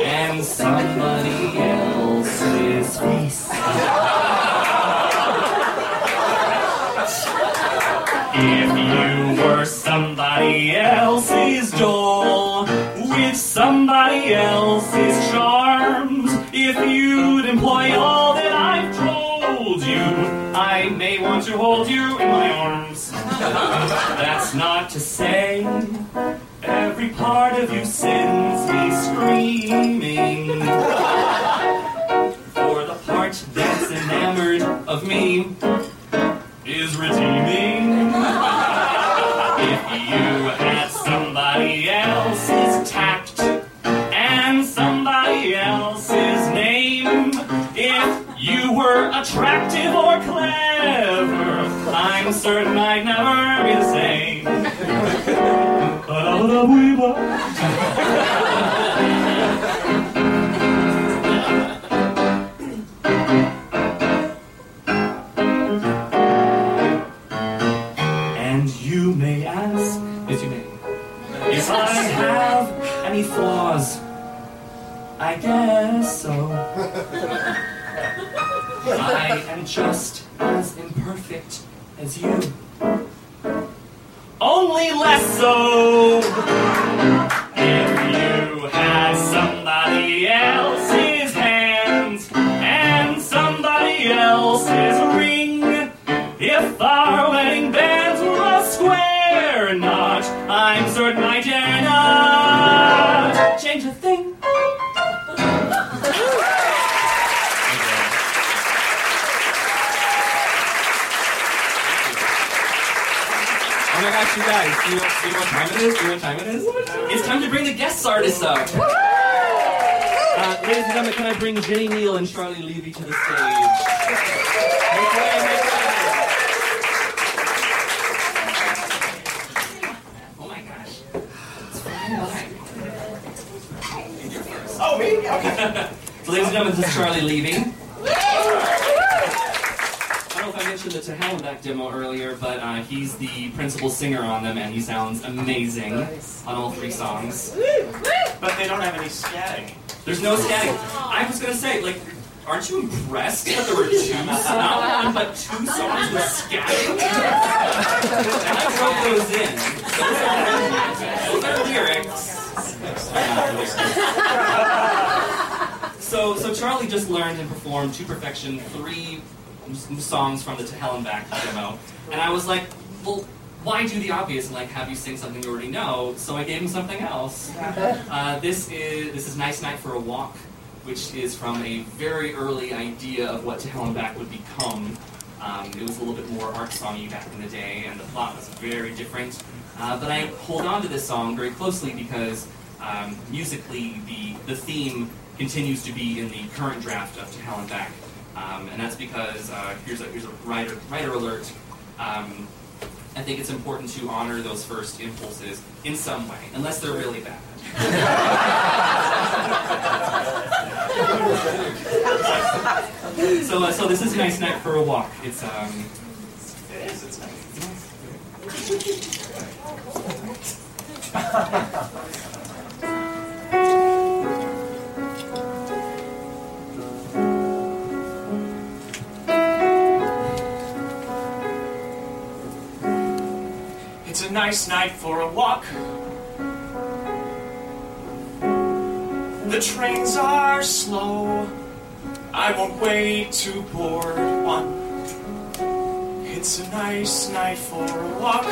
and 0.00 0.42
somebody 0.44 1.58
else's 1.58 2.98
face. 2.98 3.50
If 8.32 8.78
you 8.78 9.42
were 9.42 9.64
somebody 9.64 10.76
else's 10.76 11.72
doll 11.72 12.64
with 12.64 13.36
somebody 13.36 14.32
else's 14.34 15.30
charms, 15.30 16.30
if 16.52 16.76
you'd 16.88 17.44
employ 17.44 17.98
all 17.98 18.19
to 21.50 21.58
hold 21.58 21.88
you 21.88 22.16
in 22.18 22.28
my 22.28 22.48
arms. 22.48 23.10
That's 23.10 24.54
not 24.54 24.88
to 24.90 25.00
say 25.00 25.66
every 26.62 27.08
part 27.08 27.58
of 27.58 27.72
you 27.72 27.84
sends 27.84 28.70
me 28.72 28.90
screaming. 29.04 30.60
For 32.54 32.84
the 32.84 32.96
part 33.04 33.32
that's 33.52 33.90
enamored 33.90 34.62
of 34.86 35.04
me 35.04 35.56
is 36.64 36.96
redeeming. 36.96 37.69
Attractive 49.20 49.94
or 49.94 50.18
clever, 50.20 51.50
I'm 51.92 52.32
certain 52.32 52.76
I'd 52.76 53.04
never 53.04 53.64
be 53.66 53.74
the 53.74 53.92
same. 53.92 54.46
And 68.36 68.68
you 68.80 69.14
may 69.14 69.46
ask, 69.46 70.00
yes, 70.28 70.42
you 70.42 70.50
may, 70.50 70.64
if 71.56 71.70
I 71.70 71.92
have 72.20 72.68
any 73.04 73.22
flaws. 73.22 74.00
I 75.18 75.36
guess 75.36 76.22
so. 76.22 76.32
I 78.82 79.44
am 79.48 79.66
just 79.66 80.24
as 80.38 80.76
imperfect 80.78 81.62
as 81.98 82.20
you. 82.20 82.40
Only 84.40 84.90
less 84.92 85.38
so. 85.38 86.18
If 87.56 87.90
you 88.56 88.66
had 88.68 89.16
somebody 89.16 90.28
else's 90.28 91.34
hands 91.34 92.30
and 92.34 93.20
somebody 93.20 94.10
else's 94.10 95.14
ring, 95.14 95.92
if 96.38 96.80
our 96.80 97.30
wedding 97.30 97.70
bands 97.72 98.22
were 98.22 98.60
a 98.60 98.64
square 98.64 99.74
knot, 99.74 100.24
I'm 100.48 100.88
certain 100.90 101.22
I 101.22 101.39
you 114.36 114.42
guys, 114.42 114.76
do 114.84 114.90
you, 114.94 115.00
do 115.00 115.04
you 115.26 115.32
know 115.32 115.40
what 115.40 115.48
time 115.48 115.68
it 115.70 115.76
is? 115.82 115.94
Do 115.94 116.00
you 116.00 116.06
know 116.06 116.12
what 116.14 116.22
time 116.22 116.38
it 116.40 116.46
is? 116.46 116.64
It's 117.12 117.26
time 117.26 117.42
to 117.42 117.48
bring 117.50 117.64
the 117.64 117.74
guest 117.74 118.06
artists 118.06 118.42
up. 118.42 118.68
Uh, 118.76 120.56
ladies 120.62 120.84
and 120.84 120.92
gentlemen, 120.92 121.12
can 121.14 121.26
I 121.26 121.38
bring 121.38 121.60
Jenny 121.62 121.88
Neal 121.88 122.16
and 122.16 122.28
Charlie 122.28 122.62
Levy 122.62 122.92
to 122.92 123.02
the 123.04 123.12
stage? 123.12 123.38
Make 124.94 125.12
way, 125.14 125.40
make 125.44 125.64
way. 125.64 125.90
Oh 130.38 130.46
my 130.48 130.62
gosh. 130.62 131.02
It's 131.66 131.80
flying. 131.80 132.54
Oh, 134.80 134.98
me? 134.98 135.06
Okay. 135.28 135.88
So, 136.22 136.32
ladies 136.32 136.48
and 136.48 136.52
gentlemen, 136.54 136.76
this 136.78 136.86
is 136.88 136.94
Charlie 136.94 137.20
Levy. 137.22 137.52
I 137.54 137.56
don't 140.34 140.42
know 140.42 140.50
if 140.50 140.56
I 140.56 140.69
mentioned 140.84 141.02
the 141.02 141.12
To 141.12 141.16
Hell 141.16 141.34
and 141.34 141.42
Back 141.42 141.60
demo 141.60 141.90
earlier, 141.90 142.36
but 142.36 142.58
uh, 142.60 142.76
he's 142.76 143.14
the 143.18 143.50
principal 143.50 143.90
singer 143.90 144.20
on 144.22 144.42
them, 144.42 144.56
and 144.56 144.72
he 144.72 144.80
sounds 144.80 145.22
amazing 145.24 145.92
on 145.92 146.54
all 146.54 146.70
three 146.70 146.90
songs. 146.90 147.54
But 148.40 148.56
they 148.56 148.66
don't 148.66 148.80
have 148.80 148.94
any 148.94 149.08
scatting. 149.08 149.74
There's 150.06 150.22
no 150.22 150.36
scatting. 150.36 150.78
I 150.96 151.26
was 151.28 151.38
gonna 151.38 151.52
say, 151.52 151.82
like, 151.82 152.00
aren't 152.46 152.70
you 152.70 152.80
impressed 152.80 153.44
that 153.46 153.66
there 153.66 153.76
were 153.76 153.88
two, 153.90 153.98
songs, 153.98 154.26
not 154.46 155.04
one, 155.04 155.12
but 155.12 155.36
two 155.36 155.66
songs 155.66 156.12
with 156.14 156.22
scatting? 156.22 156.96
and 156.96 158.56
I 158.56 158.64
wrote 158.80 158.96
those 159.04 159.30
in. 159.36 159.52
Those 160.00 160.16
are, 160.24 160.40
those 161.28 161.44
are 161.44 161.64
lyrics. 161.68 162.24
They're 163.12 163.52
lyrics. 163.52 163.76
So, 166.10 166.34
so 166.34 166.52
Charlie 166.52 166.88
just 166.88 167.08
learned 167.08 167.38
and 167.38 167.48
performed 167.48 167.94
to 167.94 168.04
perfection 168.04 168.58
three 168.58 169.18
s- 169.18 169.22
songs 169.74 170.42
from 170.42 170.56
the 170.58 170.64
To 170.64 170.74
Hell 170.74 170.96
and 170.96 171.04
Back 171.04 171.30
demo, 171.30 171.78
and 172.10 172.20
I 172.20 172.30
was 172.30 172.46
like, 172.46 172.64
well. 173.04 173.24
Why 173.62 173.86
do 173.86 174.00
the 174.00 174.10
obvious 174.10 174.46
and 174.46 174.54
like 174.54 174.68
have 174.68 174.88
you 174.88 174.96
sing 174.96 175.18
something 175.18 175.42
you 175.42 175.50
already 175.50 175.68
know? 175.68 176.14
So 176.16 176.34
I 176.34 176.44
gave 176.44 176.62
him 176.62 176.68
something 176.68 176.98
else. 177.00 177.52
Uh, 177.58 178.38
this 178.40 178.70
is 178.70 179.12
this 179.12 179.28
is 179.28 179.36
"Nice 179.36 179.60
Night 179.60 179.78
for 179.78 179.92
a 179.92 180.00
Walk," 180.00 180.34
which 180.84 181.14
is 181.14 181.36
from 181.36 181.62
a 181.62 181.80
very 181.98 182.32
early 182.34 182.72
idea 182.72 183.28
of 183.28 183.44
what 183.44 183.58
To 183.58 183.68
Hell 183.68 183.84
and 183.84 183.94
Back 183.94 184.18
would 184.18 184.30
become. 184.30 184.96
Um, 185.42 185.66
it 185.72 185.82
was 185.82 185.98
a 185.98 186.00
little 186.00 186.14
bit 186.14 186.28
more 186.30 186.46
art 186.54 186.70
songy 186.70 187.10
back 187.10 187.26
in 187.34 187.42
the 187.42 187.48
day, 187.48 187.84
and 187.86 188.00
the 188.00 188.04
plot 188.04 188.34
was 188.34 188.48
very 188.60 188.94
different. 188.94 189.42
Uh, 189.78 190.00
but 190.00 190.10
I 190.10 190.28
hold 190.46 190.62
on 190.62 190.80
to 190.80 190.88
this 190.88 191.06
song 191.06 191.36
very 191.36 191.50
closely 191.50 191.92
because 191.92 192.46
um, 192.80 193.14
musically, 193.30 194.00
the 194.06 194.36
the 194.46 194.56
theme 194.56 195.10
continues 195.36 195.82
to 195.84 195.92
be 195.92 196.18
in 196.20 196.30
the 196.30 196.44
current 196.54 196.80
draft 196.80 197.18
of 197.20 197.30
To 197.30 197.42
Hell 197.42 197.58
and 197.60 197.68
Back. 197.68 197.92
Um, 198.36 198.68
and 198.68 198.80
that's 198.80 198.96
because 198.96 199.50
uh, 199.50 199.74
here's 199.84 200.00
a 200.00 200.04
here's 200.04 200.24
a 200.24 200.30
writer 200.44 200.78
writer 200.88 201.12
alert. 201.12 201.50
Um, 201.98 202.46
I 203.16 203.22
think 203.22 203.40
it's 203.40 203.50
important 203.50 203.90
to 203.90 204.08
honor 204.08 204.40
those 204.40 204.64
first 204.64 205.00
impulses 205.00 205.60
in 205.84 205.96
some 205.96 206.28
way, 206.28 206.38
unless 206.54 206.80
they're 206.80 206.92
really 206.92 207.20
bad. 207.20 207.40
so, 213.44 213.64
uh, 213.64 213.72
so 213.72 213.88
this 213.88 214.02
is 214.02 214.14
a 214.14 214.16
nice 214.16 214.38
night 214.40 214.60
for 214.62 214.76
a 214.76 214.82
walk. 214.82 215.10
It's 215.24 215.42
um, 215.42 215.84
it 216.72 216.90
is. 216.90 217.02
It's 217.04 217.18
nice. 217.18 217.30
a 234.30 234.32
nice 234.32 234.68
night 234.68 234.92
for 234.92 235.22
a 235.22 235.28
walk. 235.28 235.64
The 239.50 239.60
trains 239.60 240.16
are 240.16 240.62
slow. 240.62 241.48
I 242.32 242.52
won't 242.52 242.80
wait 242.80 243.32
to 243.32 243.62
board 243.74 244.16
one. 244.44 244.68
It's 246.24 246.60
a 246.60 246.68
nice 246.70 247.28
night 247.30 247.58
for 247.58 247.84
a 247.84 248.08
walk. 248.20 248.46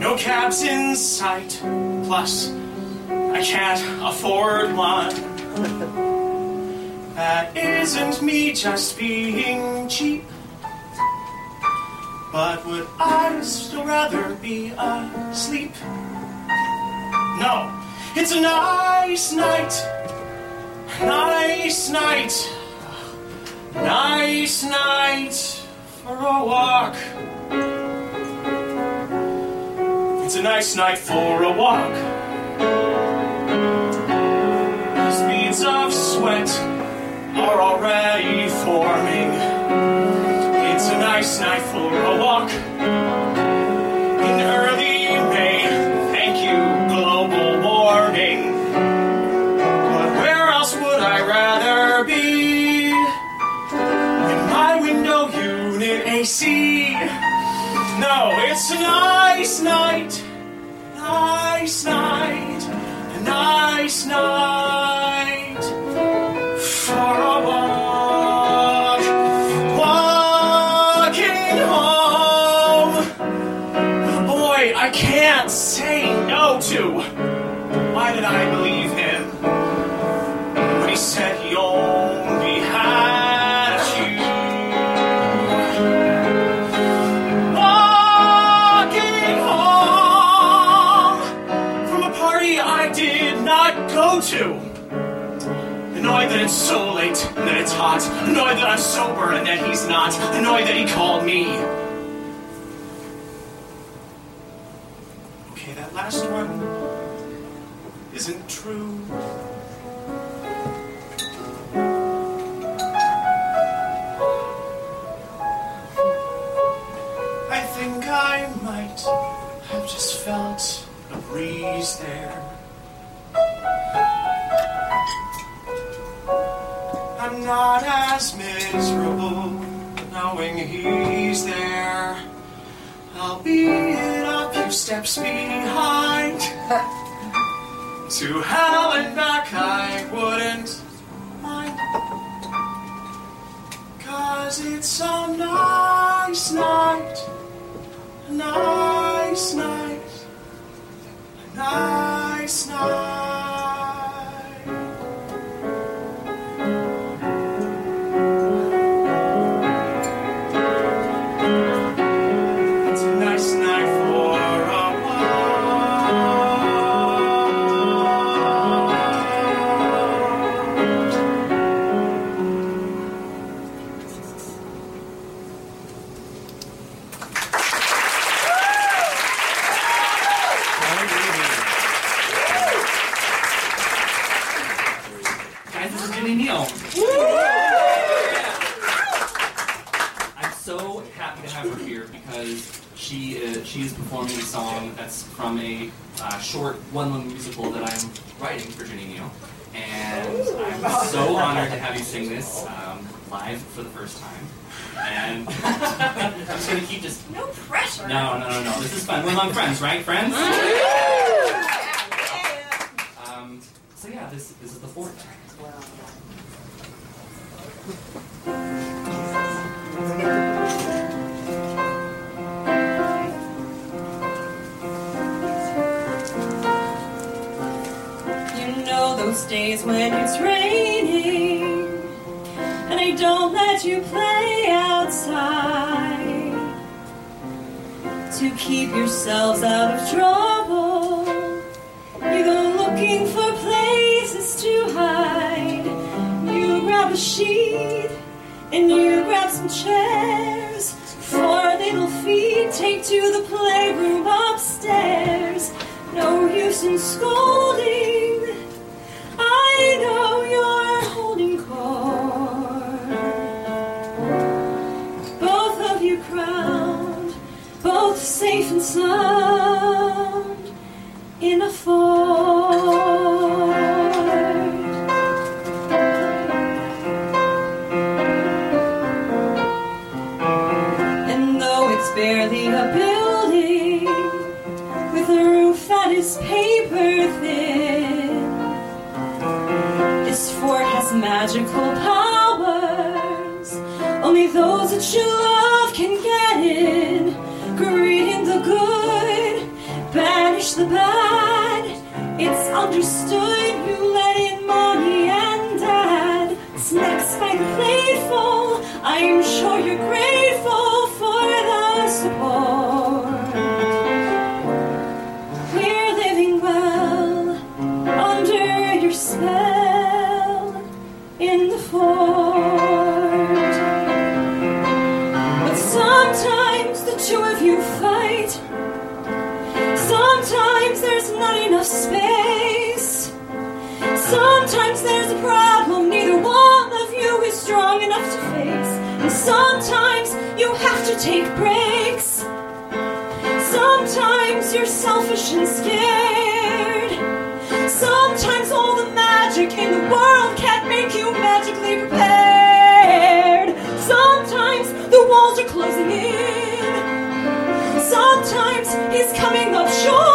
No 0.00 0.16
cabs 0.16 0.64
in 0.64 0.96
sight. 0.96 1.60
Plus, 2.04 2.50
I 3.08 3.40
can't 3.42 4.02
afford 4.02 4.74
one. 4.74 5.14
That 7.12 7.54
isn't 7.54 8.22
me 8.22 8.54
just 8.54 8.98
being 8.98 9.86
cheap. 9.86 10.24
But 12.32 12.64
would 12.64 12.88
I 12.98 13.42
still 13.42 13.84
rather 13.84 14.34
be 14.36 14.68
asleep? 14.70 15.74
No, 17.38 17.70
it's 18.16 18.32
a 18.32 18.40
nice 18.40 19.32
night. 19.34 19.74
Nice 21.02 21.90
night. 21.90 22.32
Nice 23.74 24.64
night 24.64 25.34
for 26.02 26.16
a 26.16 26.44
walk. 26.46 26.96
It's 30.24 30.36
a 30.36 30.42
nice 30.42 30.74
night 30.74 30.96
for 30.96 31.42
a 31.42 31.52
walk. 31.52 31.92
Beads 35.28 35.62
of 35.64 35.92
sweat 35.92 36.48
are 37.36 37.60
already 37.60 38.48
forming. 38.48 39.51
Nice 41.22 41.38
night 41.38 41.62
for 41.70 41.94
a 42.04 42.18
walk. 42.18 42.50
In 42.50 44.40
early 44.40 45.06
May, 45.30 45.62
thank 46.10 46.36
you, 46.42 46.58
global 46.92 47.60
warming. 47.62 48.50
But 48.72 50.10
where 50.18 50.48
else 50.48 50.74
would 50.74 51.00
I 51.14 51.24
rather 51.24 52.04
be? 52.04 52.90
In 52.90 54.40
my 54.50 54.80
window 54.82 55.28
unit 55.28 56.08
AC. 56.08 56.92
No, 58.00 58.32
it's 58.48 58.72
a 58.72 58.80
nice 58.80 59.60
night. 59.60 60.24
Nice 60.96 61.84
night. 61.84 62.66
A 63.14 63.20
nice 63.22 64.06
night 64.06 64.91
that 97.52 97.60
it's 97.60 97.72
hot. 97.72 98.02
Annoyed 98.28 98.56
that 98.56 98.70
I'm 98.70 98.78
sober 98.78 99.32
and 99.32 99.46
that 99.46 99.66
he's 99.66 99.86
not. 99.86 100.14
Annoyed 100.34 100.66
that 100.66 100.74
he 100.74 100.86
called 100.86 101.24
me. 101.24 101.48
Okay, 105.52 105.72
that 105.74 105.92
last 105.92 106.24
one 106.30 106.48
isn't 108.14 108.48
true. 108.48 108.98
I 117.50 117.60
think 117.74 118.06
I 118.08 118.50
might 118.62 119.00
have 119.68 119.82
just 119.82 120.24
felt 120.24 120.88
a 121.12 121.18
breeze 121.18 121.98
there. 121.98 122.51
Not 127.44 127.82
as 127.84 128.36
miserable 128.36 129.50
knowing 130.12 130.56
he's 130.58 131.44
there. 131.44 132.16
I'll 133.16 133.42
be 133.42 133.68
Albeit 133.68 134.26
a 134.26 134.50
few 134.52 134.70
steps 134.70 135.18
behind. 135.18 136.40
to 138.10 138.40
hell 138.42 138.92
and 138.92 139.16
back 139.16 139.52
I 139.52 140.04
wouldn't 140.12 140.80
mind. 141.40 141.76
Cause 144.00 144.64
it's 144.64 145.00
a 145.00 145.36
nice 145.36 146.52
night. 146.52 147.16
Nice 148.30 149.54
night. 149.54 149.81
No, 208.12 208.38
no, 208.38 208.48
no, 208.48 208.62
no. 208.64 208.80
This 208.80 208.94
is 208.94 209.06
fun. 209.06 209.24
We're 209.24 209.32
among 209.32 209.52
friends, 209.52 209.80
right, 209.80 210.04
friends? 210.04 210.34
Um, 213.26 213.60
so 213.96 214.08
yeah, 214.08 214.28
this 214.30 214.52
this 214.60 214.71
is 214.71 214.71
keep 238.62 238.90
yourselves 238.90 239.62
out 239.64 239.98
of 239.98 240.10
trouble. 240.10 241.26
You 242.22 242.44
go 242.44 242.74
looking 242.76 243.26
for 243.26 243.52
places 243.58 244.62
to 244.62 244.92
hide. 244.92 245.84
You 246.46 246.82
grab 246.82 247.12
a 247.12 247.16
sheet 247.16 248.10
and 248.72 248.88
you 248.88 249.24
grab 249.24 249.50
some 249.50 249.68
chairs. 249.68 250.92
Four 251.32 251.76
little 251.78 252.06
feet 252.22 252.70
take 252.72 253.02
to 253.04 253.20
the 253.32 253.44
playroom 253.48 254.28
upstairs. 254.28 255.72
No 256.14 256.46
use 256.46 256.84
in 256.84 256.98
scolding. 256.98 258.46
I 259.38 259.98
know 260.02 260.44
you're 260.52 260.71
sound 268.82 270.72
in 271.40 271.62
a 271.62 271.70
fort. 271.70 272.02
And 281.30 281.60
though 281.60 281.90
it's 281.90 282.10
barely 282.16 282.66
a 282.66 282.92
building 282.98 284.04
with 285.12 285.28
a 285.28 285.44
roof 285.44 285.86
that 285.86 286.10
is 286.10 286.38
paper 286.38 287.30
thin, 287.40 288.50
this 290.24 290.50
fort 290.58 290.82
has 290.82 291.12
magical 291.12 291.92
powers. 292.08 293.74
Only 294.24 294.48
those 294.48 294.90
that 294.90 295.14
you 295.14 295.24
love 295.24 295.51
the 300.74 300.84
bad. 300.86 301.84
It's 302.40 302.68
understood 302.70 303.74
you 303.86 304.12
let 304.14 304.36
in 304.36 304.66
mommy 304.66 305.28
and 305.28 305.80
dad. 305.80 306.56
Snacks 306.76 307.36
by 307.36 307.56
the 307.56 307.64
plateful. 307.76 308.80
I'm 309.02 309.42
sure 309.42 309.78
you're 309.80 309.96
grateful 309.96 310.31
a 335.32 335.40
problem 335.40 336.10
neither 336.10 336.36
one 336.36 336.92
of 336.92 337.12
you 337.12 337.42
is 337.42 337.54
strong 337.58 338.02
enough 338.02 338.24
to 338.34 338.40
face. 338.52 338.92
And 339.22 339.32
sometimes 339.32 340.28
you 340.60 340.74
have 340.74 341.06
to 341.08 341.14
take 341.18 341.46
breaks. 341.56 342.44
Sometimes 343.76 344.74
you're 344.74 344.92
selfish 345.04 345.52
and 345.52 345.66
scared. 345.66 347.12
Sometimes 347.90 348.70
all 348.70 348.94
the 348.96 349.10
magic 349.12 349.70
in 349.78 349.90
the 349.92 350.04
world 350.14 350.56
can't 350.58 350.86
make 350.88 351.14
you 351.14 351.32
magically 351.32 352.00
prepared. 352.00 353.68
Sometimes 354.00 354.92
the 355.14 355.22
walls 355.30 355.58
are 355.58 355.68
closing 355.74 356.10
in. 356.10 358.00
Sometimes 358.00 358.88
he's 359.14 359.32
coming 359.38 359.74
up 359.74 359.88
short. 359.88 360.31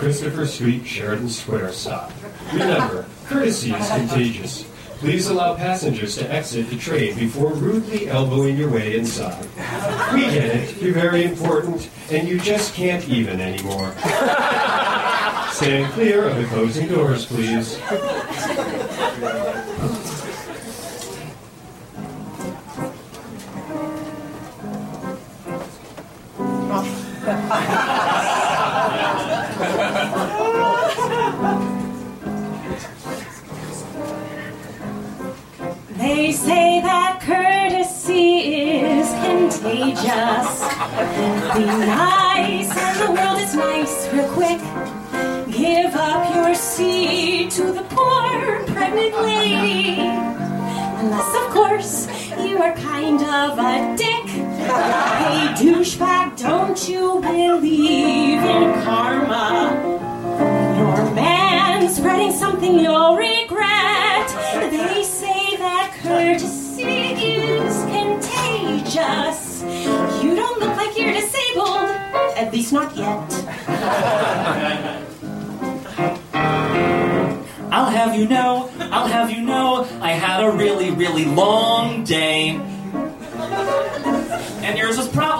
Christopher 0.00 0.46
Street 0.46 0.86
Sheridan 0.86 1.28
Square 1.28 1.72
stop. 1.72 2.10
Remember, 2.54 3.04
courtesy 3.26 3.70
is 3.70 3.86
contagious. 3.90 4.64
Please 4.96 5.28
allow 5.28 5.54
passengers 5.54 6.16
to 6.16 6.32
exit 6.32 6.70
the 6.70 6.78
train 6.78 7.14
before 7.18 7.52
rudely 7.52 8.08
elbowing 8.08 8.56
your 8.56 8.70
way 8.70 8.96
inside. 8.96 9.44
We 10.14 10.22
get 10.22 10.56
it, 10.56 10.80
you're 10.80 10.94
very 10.94 11.24
important, 11.24 11.90
and 12.10 12.26
you 12.26 12.40
just 12.40 12.72
can't 12.74 13.06
even 13.10 13.42
anymore. 13.42 13.92
Stand 15.52 15.92
clear 15.92 16.24
of 16.30 16.36
the 16.38 16.46
closing 16.46 16.88
doors, 16.88 17.26
please. 17.26 17.78
You 52.60 52.66
are 52.66 52.76
kind 52.76 53.22
of 53.22 53.58
a 53.58 53.96
dick. 53.96 54.26
Hey, 54.26 55.54
douchebag, 55.56 56.38
don't 56.38 56.86
you 56.86 57.18
believe 57.22 58.42
in 58.42 58.82
karma? 58.84 59.72
Your 60.76 61.14
man 61.14 61.88
spreading 61.88 62.32
something 62.32 62.78
you'll 62.78 63.16
regret. 63.16 64.28
They 64.70 65.02
say 65.02 65.56
that 65.56 65.98
courtesy 66.02 66.82
is 66.82 67.76
contagious. 67.96 69.62
You 70.22 70.36
don't 70.36 70.60
look 70.60 70.76
like 70.76 70.98
you're 70.98 71.14
disabled, 71.14 71.88
at 72.36 72.50
least 72.52 72.74
not 72.74 72.94
yet. 72.94 73.30
I'll 77.72 77.88
have 77.88 78.14
you 78.18 78.28
know, 78.28 78.68
I'll 78.80 79.06
have 79.06 79.30
you 79.30 79.40
know, 79.42 79.88
I 80.02 80.10
had 80.10 80.42
a 80.42 80.50
really, 80.50 80.90
really 80.90 81.24
long 81.24 81.69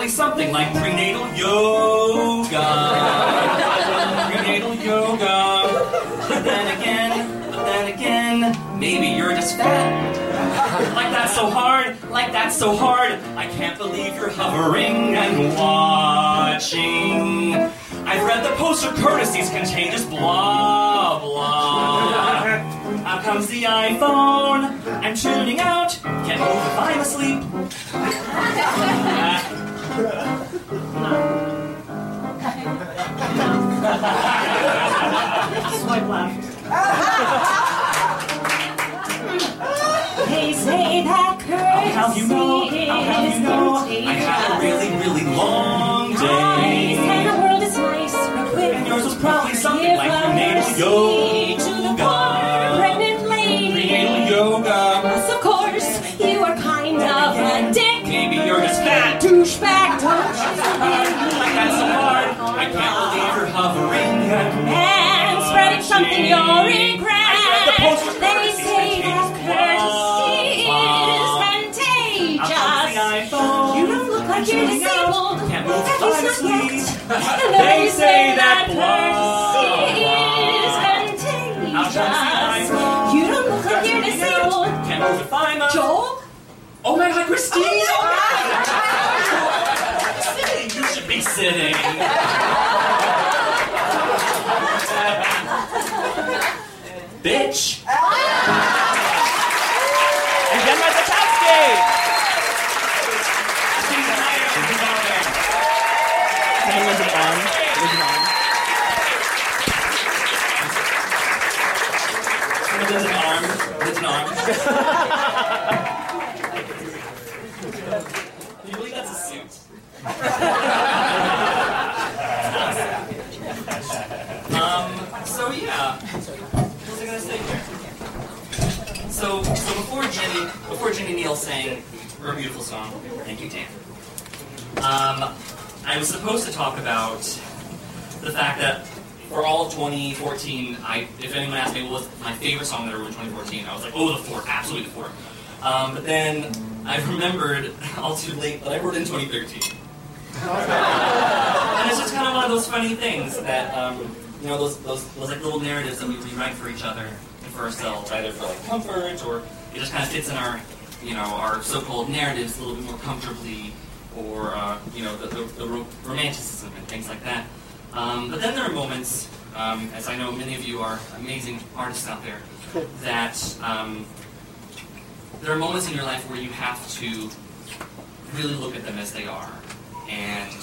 probably 0.01 0.17
something 0.17 0.51
like 0.51 0.73
prenatal 0.73 1.29
yoga. 1.35 2.49
prenatal 4.33 4.75
yoga. 4.77 5.69
But 6.27 6.43
then 6.43 6.81
again, 6.81 7.51
but 7.51 7.65
then 7.65 7.93
again, 7.93 8.57
maybe 8.81 9.09
you're 9.09 9.35
just 9.35 9.59
fat. 9.59 10.17
Like 10.95 11.11
that's 11.13 11.35
so 11.35 11.51
hard, 11.51 11.99
like 12.11 12.33
that's 12.33 12.57
so 12.57 12.75
hard. 12.75 13.13
I 13.37 13.47
can't 13.49 13.77
believe 13.77 14.15
you're 14.17 14.31
hovering 14.31 15.15
and 15.15 15.55
watching. 15.55 17.55
I've 17.55 18.25
read 18.25 18.43
the 18.45 18.55
poster, 18.57 18.91
courtesy's 19.03 19.51
contagious, 19.51 20.07
blah, 20.07 21.19
blah. 21.21 22.41
Out 23.05 23.23
comes 23.23 23.49
the 23.49 23.65
iPhone, 23.65 24.81
I'm 25.03 25.15
tuning 25.15 25.61
out, 25.61 25.99
can't 26.03 26.41
move 26.41 26.57
if 26.57 26.79
I'm 26.79 27.01
asleep. 27.01 27.43
Swipe 35.81 36.09
left. 36.09 36.43
They 40.29 40.53
say 40.53 41.03
that 41.03 41.39
courtesy 41.41 41.91
How 41.91 42.15
you 42.15 42.29
know, 42.29 42.69
how 42.69 43.03
have 43.03 43.35
you 43.35 43.41
know, 43.41 43.75
I 43.77 44.13
had 44.15 44.47
a 44.53 44.61
really, 44.63 44.91
really 45.03 45.25
long 45.37 46.15
day. 46.15 46.97
and 46.97 47.29
the 47.29 47.43
world 47.43 47.63
is 47.65 47.77
nice, 47.77 48.15
quick. 48.53 48.75
And 48.75 48.87
yours 48.87 49.05
was 49.05 49.17
probably 49.17 49.55
something 49.55 49.97
like 49.97 50.13
your 50.13 50.35
mercy 50.35 51.57
to 51.65 51.80
something 66.01 66.25
you'll 66.27 66.65
regret. 66.65 67.37
the 67.67 67.73
poster 67.79 68.13
They 68.21 68.53
say 68.57 69.03
that 69.03 69.29
courtesy 69.45 70.65
is 70.65 71.33
Out 72.41 72.51
comes 72.51 72.95
the 72.95 72.97
contagious. 72.97 73.77
You 73.77 73.85
don't 73.87 74.09
look 74.11 74.27
like 74.29 74.47
you're 74.53 74.67
disabled. 74.67 75.39
Can't 75.51 75.67
move 75.67 75.77
At 75.77 75.87
if 75.87 76.03
I'm 76.03 76.09
least 76.25 76.43
not 76.43 76.51
yet. 76.51 76.61
They 77.61 77.81
say 78.01 78.35
that 78.37 78.41
that 78.41 78.65
courtesy 78.73 80.01
is 80.65 80.75
Out 81.77 81.91
comes 81.91 81.91
the 81.91 81.95
contagious. 82.17 82.69
You 83.15 83.23
don't 83.33 83.47
look 83.51 83.65
like 83.65 83.85
you're 83.89 84.03
disabled. 84.03 84.67
Can't 84.89 85.01
move 85.03 85.21
if 85.21 85.33
Joel? 85.73 86.07
Oh 86.83 86.97
my 86.97 87.11
god, 87.11 87.27
Christine! 87.27 87.63
Oh 87.63 87.67
my 88.05 88.11
god! 88.67 88.75
You 90.75 90.83
should 90.87 91.07
be 91.09 91.21
sitting. 91.21 91.75
Bitch! 97.23 97.85
And 100.53 100.61
Gemma 100.65 100.89
Zatowski! 100.97 101.61
Someone 106.65 106.87
was 106.87 107.01
an 107.01 107.11
arm. 107.21 107.39
Was 107.81 107.93
an 107.95 108.03
arm. 108.09 108.25
There's 112.89 113.05
an 113.05 113.13
arm. 113.29 113.45
There's 113.81 113.99
an 113.99 114.05
arm. 114.07 114.27
Can 117.71 118.71
you 118.71 118.77
believe 118.77 118.95
that's 118.95 119.11
a 119.11 119.15
suit? 119.15 119.51
um, 124.55 124.91
so 125.25 125.51
yeah. 125.51 125.97
What 126.01 126.91
was 126.91 127.01
I 127.01 127.07
gonna 127.07 127.21
say 127.21 127.39
here? 127.39 127.61
So, 129.11 129.43
so 129.43 129.75
before 129.75 130.05
Jenny, 130.05 130.47
before 130.91 131.15
Neal 131.15 131.37
sang 131.37 131.83
her 132.21 132.35
beautiful 132.35 132.63
song, 132.63 132.91
thank 133.25 133.41
you, 133.41 133.49
Dan. 133.49 133.67
Um, 134.79 135.35
I 135.87 135.97
was 135.99 136.09
supposed 136.09 136.47
to 136.47 136.53
talk 136.53 136.79
about 136.79 137.21
the 138.23 138.33
fact 138.33 138.61
that 138.61 138.87
for 139.29 139.47
all 139.47 139.67
of 139.67 139.73
2014, 139.73 140.79
I, 140.83 141.07
if 141.21 141.35
anyone 141.37 141.57
asked 141.57 141.75
me 141.75 141.85
what 141.85 141.93
was 141.93 142.09
my 142.21 142.33
favorite 142.35 142.67
song 142.67 142.87
that 142.87 142.95
I 142.95 142.99
wrote 142.99 143.07
in 143.07 143.13
2014, 143.13 143.67
I 143.67 143.75
was 143.75 143.85
like, 143.85 143.93
oh, 143.95 144.17
The 144.17 144.25
Four, 144.25 144.43
absolutely 144.49 144.89
The 144.89 144.95
Fort. 144.95 145.11
Um, 145.63 145.95
but 145.95 146.05
then 146.05 146.53
I 146.85 147.01
remembered, 147.09 147.73
all 147.99 148.17
too 148.17 148.35
late, 148.41 148.65
that 148.65 148.73
I 148.73 148.81
wrote 148.81 148.97
in 148.97 149.05
2013. 149.05 149.77
and 150.43 151.91
it's 151.91 152.01
just 152.01 152.15
kind 152.15 152.27
of 152.27 152.35
one 152.35 152.45
of 152.45 152.51
those 152.51 152.67
funny 152.67 152.97
things 152.97 153.39
that, 153.39 153.73
um, 153.75 153.99
you 154.43 154.49
know, 154.49 154.59
those, 154.59 154.79
those, 154.81 155.07
those 155.15 155.31
like 155.31 155.43
little 155.45 155.61
narratives 155.61 156.01
that 156.01 156.09
we 156.09 156.17
rewrite 156.17 156.55
for 156.55 156.69
each 156.69 156.83
other 156.83 157.07
and 157.07 157.53
for 157.53 157.63
ourselves, 157.63 158.11
either 158.11 158.33
for 158.33 158.47
like 158.47 158.65
comfort 158.65 159.25
or 159.25 159.43
it 159.75 159.79
just 159.79 159.93
kind 159.93 160.03
of 160.03 160.11
fits 160.11 160.29
in 160.29 160.37
our, 160.37 160.61
you 161.03 161.15
know, 161.15 161.21
our 161.21 161.63
so-called 161.63 162.09
narratives 162.09 162.59
a 162.59 162.61
little 162.61 162.77
bit 162.77 162.85
more 162.85 162.99
comfortably, 162.99 163.73
or 164.17 164.55
uh, 164.55 164.79
you 164.95 165.03
know, 165.03 165.17
the, 165.17 165.29
the, 165.29 165.45
the 165.65 165.85
romanticism 166.05 166.73
and 166.77 166.87
things 166.89 167.09
like 167.09 167.23
that. 167.25 167.47
Um, 167.93 168.31
but 168.31 168.41
then 168.41 168.55
there 168.55 168.65
are 168.65 168.73
moments, 168.73 169.29
um, 169.57 169.91
as 169.95 170.09
I 170.09 170.17
know 170.17 170.31
many 170.31 170.55
of 170.55 170.65
you 170.65 170.81
are 170.81 170.99
amazing 171.17 171.61
artists 171.77 172.09
out 172.09 172.23
there, 172.23 172.41
that 173.03 173.57
um, 173.63 174.07
there 175.41 175.53
are 175.53 175.59
moments 175.59 175.89
in 175.89 175.95
your 175.95 176.05
life 176.05 176.29
where 176.29 176.39
you 176.39 176.51
have 176.51 176.89
to 176.99 177.31
really 178.37 178.55
look 178.55 178.77
at 178.77 178.85
them 178.85 178.99
as 178.99 179.13
they 179.13 179.27
are, 179.27 179.51
and 180.09 180.55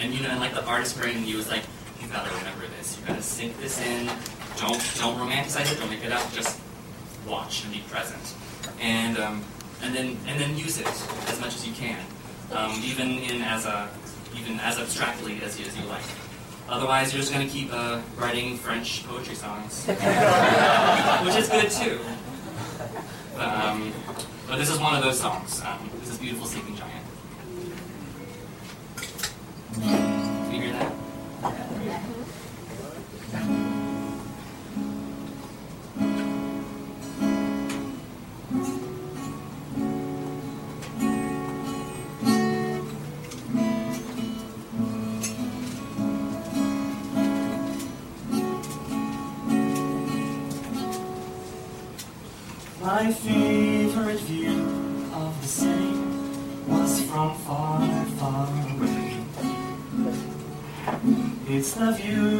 and 0.00 0.14
you 0.14 0.22
know, 0.22 0.30
and 0.30 0.40
like 0.40 0.54
the 0.54 0.64
artist 0.64 0.98
brain 0.98 1.18
in 1.18 1.26
you 1.26 1.38
is 1.38 1.48
like, 1.48 1.62
you 2.00 2.08
gotta 2.08 2.34
remember 2.36 2.66
this, 2.78 2.98
you 2.98 3.06
gotta 3.06 3.22
sink 3.22 3.58
this 3.60 3.80
in. 3.80 4.06
Don't 4.58 4.80
don't 4.98 5.18
romanticize 5.18 5.72
it, 5.72 5.78
don't 5.78 5.90
make 5.90 6.04
it 6.04 6.12
up, 6.12 6.32
just 6.32 6.58
watch 7.26 7.64
and 7.64 7.72
be 7.72 7.80
present, 7.88 8.34
and 8.80 9.18
um, 9.18 9.44
and 9.82 9.94
then 9.94 10.16
and 10.26 10.40
then 10.40 10.56
use 10.56 10.80
it 10.80 10.86
as 10.86 11.40
much 11.40 11.54
as 11.54 11.66
you 11.66 11.74
can, 11.74 11.98
um, 12.52 12.80
even 12.84 13.18
in 13.18 13.42
as 13.42 13.66
a 13.66 13.88
even 14.36 14.58
as 14.60 14.78
abstractly 14.78 15.40
as 15.42 15.58
you, 15.58 15.66
as 15.66 15.76
you 15.76 15.84
like. 15.86 16.02
Otherwise, 16.68 17.12
you're 17.12 17.20
just 17.20 17.32
going 17.32 17.46
to 17.46 17.52
keep 17.52 17.68
uh, 17.72 18.00
writing 18.16 18.56
French 18.56 19.04
poetry 19.06 19.34
songs, 19.34 19.84
which 19.86 21.36
is 21.36 21.48
good 21.48 21.70
too. 21.70 21.98
But, 23.36 23.48
um, 23.48 23.92
but 24.48 24.56
this 24.56 24.70
is 24.70 24.78
one 24.78 24.94
of 24.94 25.02
those 25.02 25.20
songs. 25.20 25.60
Um, 25.64 25.90
this 26.00 26.10
is 26.10 26.18
"Beautiful 26.18 26.46
Sleeping 26.46 26.76
Giant." 26.76 26.91
My 53.02 53.10
favorite 53.10 54.20
view 54.20 54.60
of 55.12 55.34
the 55.42 55.48
city 55.48 55.92
was 56.68 57.02
from 57.02 57.36
far, 57.38 58.04
far 58.20 58.46
away. 58.46 59.24
It's 61.48 61.72
the 61.72 61.90
view 61.90 62.31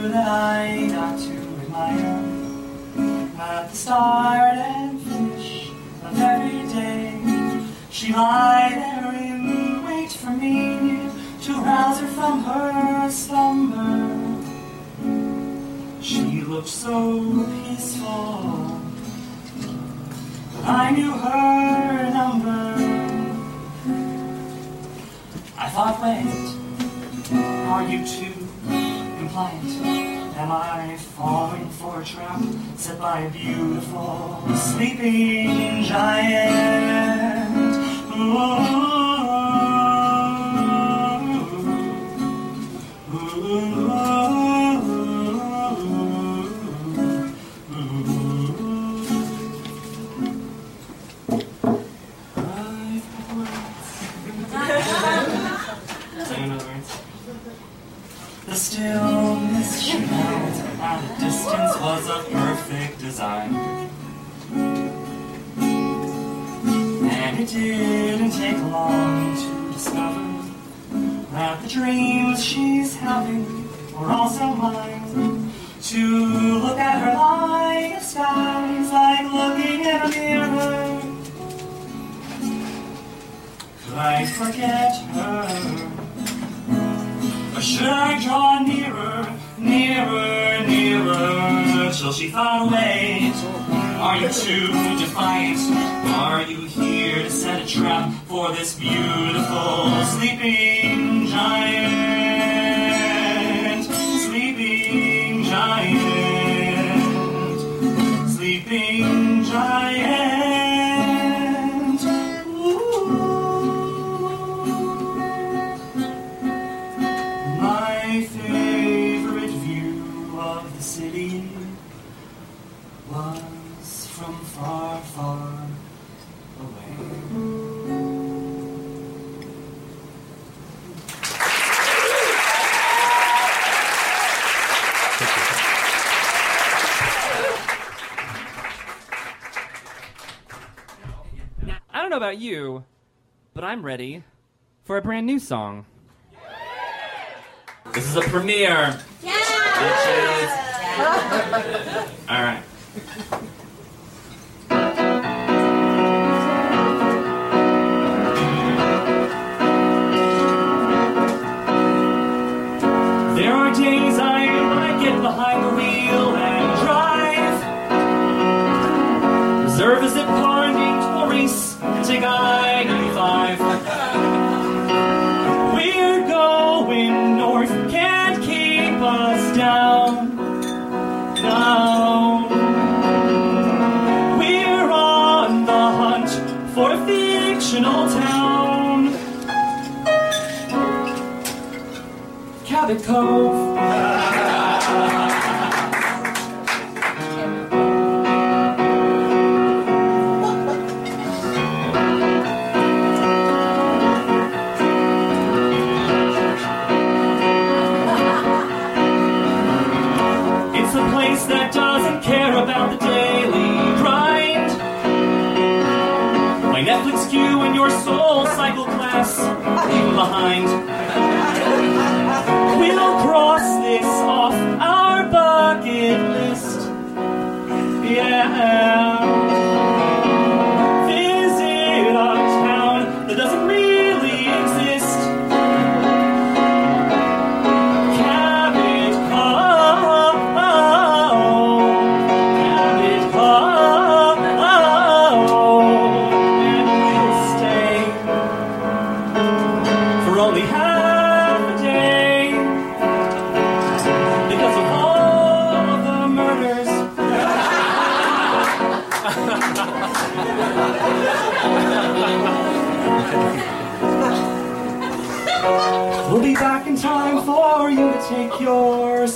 The 58.53 58.59
stillness 58.59 59.81
she 59.81 59.97
held 59.97 60.53
at 60.79 61.03
a 61.03 61.21
distance 61.21 61.75
was 61.81 62.07
a 62.07 62.23
perfect 62.31 62.99
design. 62.99 63.55
And 67.17 67.41
it 67.41 67.49
didn't 67.49 68.33
take 68.33 68.59
long 68.59 69.35
to 69.37 69.73
discover 69.73 70.51
that 71.33 71.63
the 71.63 71.69
dreams 71.71 72.45
she's 72.45 72.95
having 72.95 73.47
were 73.99 74.13
also 74.13 74.49
mine. 74.49 75.51
To 75.85 76.27
look 76.59 76.77
at 76.77 77.01
her 77.05 77.15
line 77.15 77.93
of 77.95 78.93
like 78.93 79.33
looking 79.33 79.81
in 79.81 79.97
a 79.97 80.09
mirror. 80.11 81.01
Could 83.83 83.97
I 83.97 84.27
forget 84.27 84.95
her? 85.15 86.02
Should 87.63 87.87
I 87.89 88.21
draw 88.21 88.59
nearer, 88.59 89.39
nearer, 89.57 90.67
nearer 90.67 91.93
till 91.93 92.13
she 92.13 92.29
far 92.29 92.67
away? 92.67 93.33
Are 94.01 94.17
you 94.17 94.29
too 94.31 94.67
defiant? 94.99 95.61
Are 96.11 96.43
you 96.43 96.67
here 96.67 97.23
to 97.23 97.31
set 97.31 97.63
a 97.63 97.67
trap 97.67 98.13
for 98.27 98.51
this 98.51 98.75
beautiful 98.75 100.05
sleeping 100.07 101.29
giant? 101.29 102.25
Sleeping 104.27 105.45
giant. 105.45 106.41
Sleeping 108.29 109.45
giant. 109.45 110.12
About 142.33 142.41
you, 142.41 142.83
but 143.53 143.63
I'm 143.63 143.85
ready 143.85 144.25
for 144.85 144.97
a 144.97 145.03
brand 145.03 145.27
new 145.27 145.39
song. 145.39 145.85
This 147.93 148.09
is 148.09 148.17
a 148.17 148.23
premiere. 148.23 148.99
Bitches. 149.21 150.49
All 152.31 152.43
right. 152.43 152.63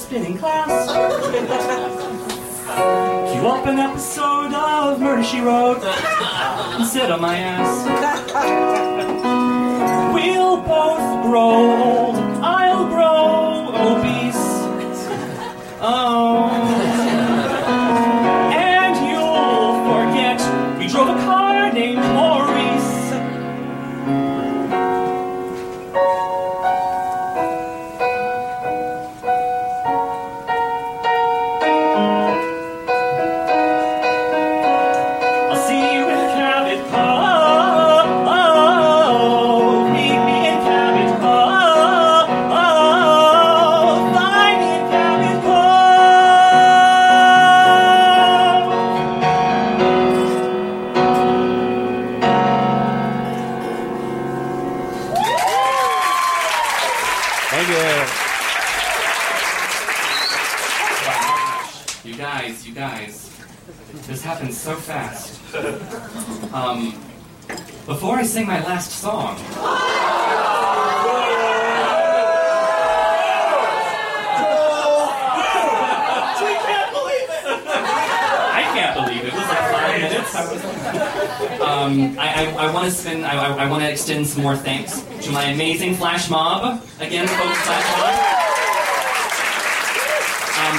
Spinning 0.06 0.38
class. 0.38 0.86
Queue 3.32 3.48
up 3.48 3.66
an 3.66 3.80
episode 3.80 4.54
of 4.54 5.00
Murder 5.00 5.24
She 5.24 5.40
Wrote 5.40 5.82
and 5.82 6.86
sit 6.86 7.10
on 7.10 7.20
my 7.20 7.36
ass. 7.36 7.74
We'll 10.14 10.58
both 10.58 11.24
grow 11.24 11.50
old. 11.82 12.16
I'll 12.40 12.86
grow 12.86 13.72
obese. 13.74 14.46
Oh. 15.80 16.15
I 82.56 82.72
want 82.72 82.86
to 82.86 82.90
spend, 82.90 83.26
I, 83.26 83.36
I, 83.36 83.64
I 83.64 83.70
want 83.70 83.82
to 83.82 83.90
extend 83.90 84.26
some 84.26 84.42
more 84.42 84.56
thanks 84.56 85.02
to 85.26 85.30
my 85.30 85.44
amazing 85.52 85.94
Flash 85.94 86.30
Mob. 86.30 86.82
Again, 87.00 87.28
folks, 87.28 87.60
Flash 87.68 87.84
Mob. 88.00 88.16
Um, 90.56 90.76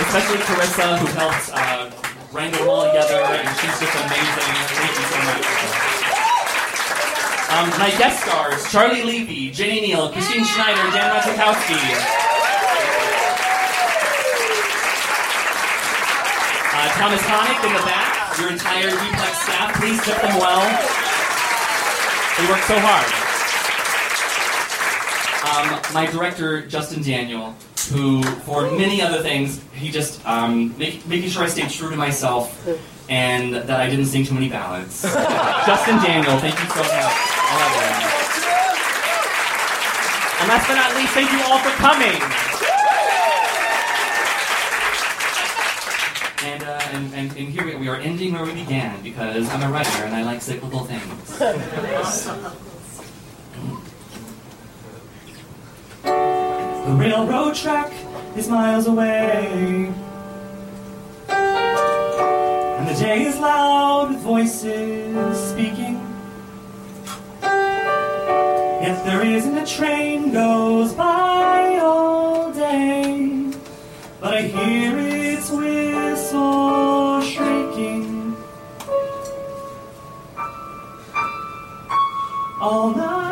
especially 0.00 0.40
Carissa, 0.48 0.96
who 0.96 1.06
helped 1.12 1.52
uh, 1.52 1.92
wrangle 2.32 2.60
them 2.60 2.68
all 2.70 2.86
together, 2.88 3.20
and 3.20 3.48
she's 3.60 3.76
just 3.84 3.92
amazing. 3.92 4.48
Thank 4.72 4.96
you 4.96 5.04
so 5.12 5.18
much. 5.28 5.44
Um, 7.52 7.68
my 7.78 7.92
guest 7.98 8.24
stars 8.24 8.72
Charlie 8.72 9.04
Levy, 9.04 9.50
Jenny 9.50 9.82
Neal, 9.82 10.08
Christine 10.08 10.44
Schneider, 10.44 10.90
Dan 10.90 11.12
Majakowski. 11.12 11.80
Uh, 16.72 16.88
Thomas 16.96 17.20
Connick 17.22 17.60
in 17.66 17.72
the 17.74 17.84
back 17.84 18.13
your 18.38 18.50
entire 18.50 18.90
duplex 18.90 19.38
staff, 19.42 19.74
please 19.80 20.02
tip 20.04 20.20
them 20.20 20.38
well. 20.38 20.62
They 22.38 22.46
work 22.50 22.62
so 22.66 22.76
hard. 22.80 23.06
Um, 25.44 25.80
my 25.94 26.06
director, 26.10 26.66
Justin 26.66 27.02
Daniel, 27.02 27.54
who, 27.90 28.22
for 28.22 28.70
many 28.72 29.02
other 29.02 29.22
things, 29.22 29.62
he 29.72 29.90
just 29.90 30.24
um, 30.26 30.76
make, 30.78 31.06
making 31.06 31.30
sure 31.30 31.44
I 31.44 31.48
stayed 31.48 31.70
true 31.70 31.90
to 31.90 31.96
myself 31.96 32.66
and 33.08 33.54
that 33.54 33.80
I 33.80 33.88
didn't 33.90 34.06
sing 34.06 34.24
too 34.24 34.34
many 34.34 34.48
ballads. 34.48 35.02
Justin 35.66 35.96
Daniel, 36.02 36.38
thank 36.38 36.58
you 36.58 36.68
so 36.70 36.80
much. 36.80 36.90
I 36.90 37.54
love 37.60 38.10
you. 38.10 38.24
And 40.40 40.48
last 40.48 40.66
but 40.66 40.74
not 40.74 40.94
least, 40.96 41.12
thank 41.12 41.30
you 41.30 41.40
all 41.46 41.58
for 41.58 41.70
coming. 41.76 42.20
And, 46.44 46.62
uh, 46.62 46.78
and, 46.92 47.14
and, 47.14 47.30
and 47.36 47.48
here 47.48 47.64
we, 47.64 47.74
we 47.76 47.88
are 47.88 47.96
ending 47.96 48.34
where 48.34 48.44
we 48.44 48.52
began 48.52 49.02
because 49.02 49.48
I'm 49.48 49.62
a 49.62 49.72
writer 49.72 50.04
and 50.04 50.14
I 50.14 50.22
like 50.22 50.42
cyclical 50.42 50.84
things. 50.84 51.40
The 56.84 56.92
railroad 56.92 57.54
track 57.54 57.90
is 58.36 58.46
miles 58.46 58.86
away. 58.86 59.90
And 61.30 62.88
the 62.88 62.94
day 62.94 63.22
is 63.22 63.38
loud 63.40 64.10
with 64.10 64.20
voices 64.20 65.50
speaking. 65.50 65.94
Yet 68.82 69.02
there 69.06 69.24
isn't 69.24 69.56
a 69.56 69.64
train 69.64 70.30
goes 70.30 70.92
by 70.92 71.78
all 71.82 72.52
day. 72.52 73.50
But 74.20 74.34
I 74.34 74.48
All 82.64 82.94
night 82.94 83.23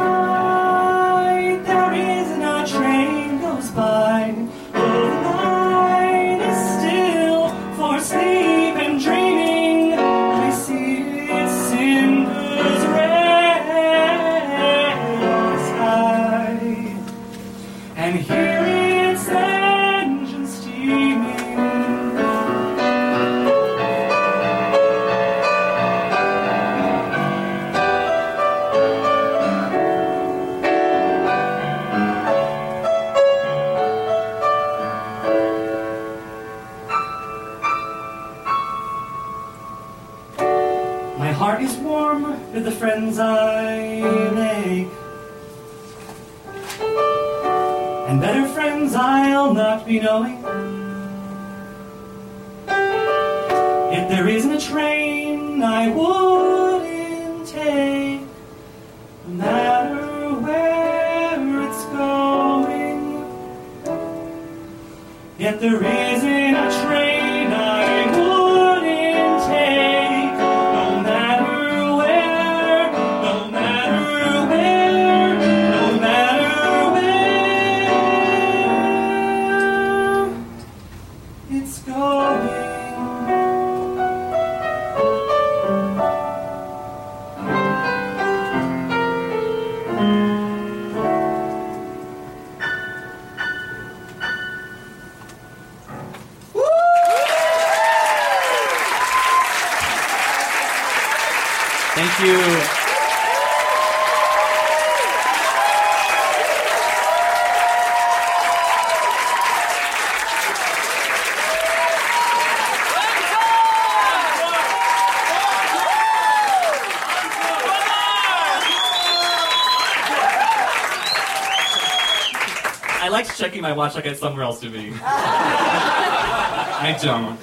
Checking 123.36 123.62
my 123.62 123.72
watch 123.72 123.94
like 123.94 124.04
I 124.04 124.08
had 124.08 124.18
somewhere 124.18 124.44
else 124.44 124.60
to 124.60 124.68
be. 124.68 124.92
I 125.04 126.98
don't. 127.00 127.38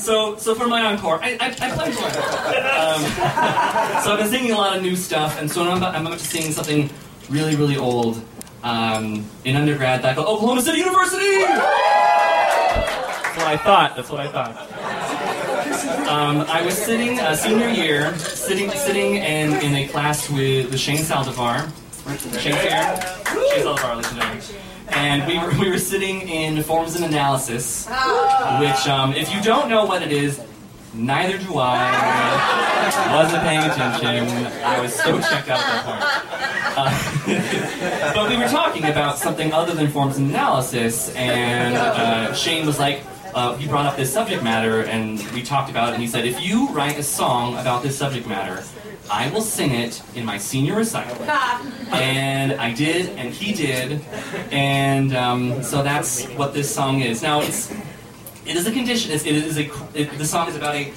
So, 0.00 0.36
so 0.36 0.54
for 0.54 0.66
my 0.66 0.82
encore, 0.82 1.20
I, 1.22 1.36
I, 1.38 1.48
I 1.48 1.70
for 1.92 2.08
it. 2.08 2.64
Um, 2.64 3.02
so 4.02 4.12
I've 4.12 4.18
been 4.18 4.28
singing 4.28 4.52
a 4.52 4.56
lot 4.56 4.74
of 4.74 4.82
new 4.82 4.96
stuff, 4.96 5.38
and 5.38 5.50
so 5.50 5.62
I'm 5.62 5.76
about, 5.76 5.94
I'm 5.94 6.06
about 6.06 6.18
to 6.18 6.24
sing 6.24 6.52
something 6.52 6.88
really, 7.28 7.54
really 7.54 7.76
old 7.76 8.22
um, 8.62 9.26
in 9.44 9.56
undergrad 9.56 10.02
that 10.02 10.18
I 10.18 10.20
Oklahoma 10.20 10.62
City 10.62 10.78
University. 10.78 11.42
That's 11.42 13.36
what 13.36 13.46
I 13.46 13.56
thought. 13.58 13.94
That's 13.94 14.10
what 14.10 14.20
I 14.20 14.28
thought. 14.28 14.56
Um, 16.08 16.40
I 16.48 16.62
was 16.62 16.76
sitting 16.76 17.20
uh, 17.20 17.36
senior 17.36 17.68
year, 17.68 18.16
sitting 18.18 18.70
sitting 18.70 19.16
in, 19.16 19.52
in 19.62 19.74
a 19.74 19.86
class 19.88 20.30
with, 20.30 20.70
with 20.70 20.80
Shane 20.80 20.98
Saldivar. 20.98 21.70
Shane's 22.18 22.42
here. 22.42 23.00
Shane 23.24 23.64
Saldivar, 23.64 23.96
ladies 24.18 24.54
and 24.92 25.26
we 25.26 25.38
were, 25.38 25.50
we 25.64 25.70
were 25.70 25.78
sitting 25.78 26.28
in 26.28 26.62
forms 26.62 26.96
and 26.96 27.04
analysis, 27.04 27.86
which, 27.86 28.88
um, 28.88 29.12
if 29.14 29.32
you 29.34 29.40
don't 29.42 29.68
know 29.68 29.84
what 29.84 30.02
it 30.02 30.12
is, 30.12 30.40
neither 30.94 31.38
do 31.38 31.58
I. 31.58 33.12
Wasn't 33.14 33.42
paying 33.42 33.62
attention. 33.62 34.36
I 34.64 34.80
was 34.80 34.94
so 34.94 35.20
checked 35.20 35.48
out 35.48 35.60
at 35.60 35.84
that 35.84 35.84
point. 35.84 36.20
Uh, 36.76 38.14
but 38.14 38.28
we 38.28 38.36
were 38.36 38.48
talking 38.48 38.84
about 38.84 39.18
something 39.18 39.52
other 39.52 39.74
than 39.74 39.88
forms 39.88 40.16
and 40.16 40.30
analysis, 40.30 41.14
and 41.14 41.76
uh, 41.76 42.32
Shane 42.34 42.66
was 42.66 42.78
like, 42.78 43.02
uh, 43.34 43.56
he 43.56 43.66
brought 43.66 43.86
up 43.86 43.96
this 43.96 44.12
subject 44.12 44.42
matter, 44.42 44.82
and 44.82 45.22
we 45.32 45.42
talked 45.42 45.70
about 45.70 45.90
it, 45.90 45.94
and 45.94 46.02
he 46.02 46.08
said, 46.08 46.24
if 46.24 46.40
you 46.40 46.68
write 46.70 46.98
a 46.98 47.02
song 47.02 47.54
about 47.54 47.82
this 47.82 47.96
subject 47.96 48.26
matter, 48.26 48.62
I 49.10 49.28
will 49.30 49.40
sing 49.40 49.72
it 49.72 50.02
in 50.14 50.24
my 50.24 50.38
senior 50.38 50.76
recital. 50.76 51.16
And 51.92 52.52
I 52.52 52.72
did, 52.72 53.08
and 53.18 53.34
he 53.34 53.52
did, 53.52 54.00
and 54.52 55.12
um, 55.12 55.60
so 55.60 55.82
that's 55.82 56.26
what 56.26 56.54
this 56.54 56.72
song 56.72 57.00
is. 57.00 57.20
Now, 57.20 57.40
it's 57.40 57.68
it 58.46 58.56
is 58.56 58.66
a 58.66 58.72
condition. 58.72 59.10
It's, 59.10 59.26
it 59.26 59.34
is 59.34 59.58
a. 59.58 59.70
It, 59.94 60.16
the 60.16 60.24
song 60.24 60.48
is 60.48 60.54
about 60.54 60.76
a, 60.76 60.92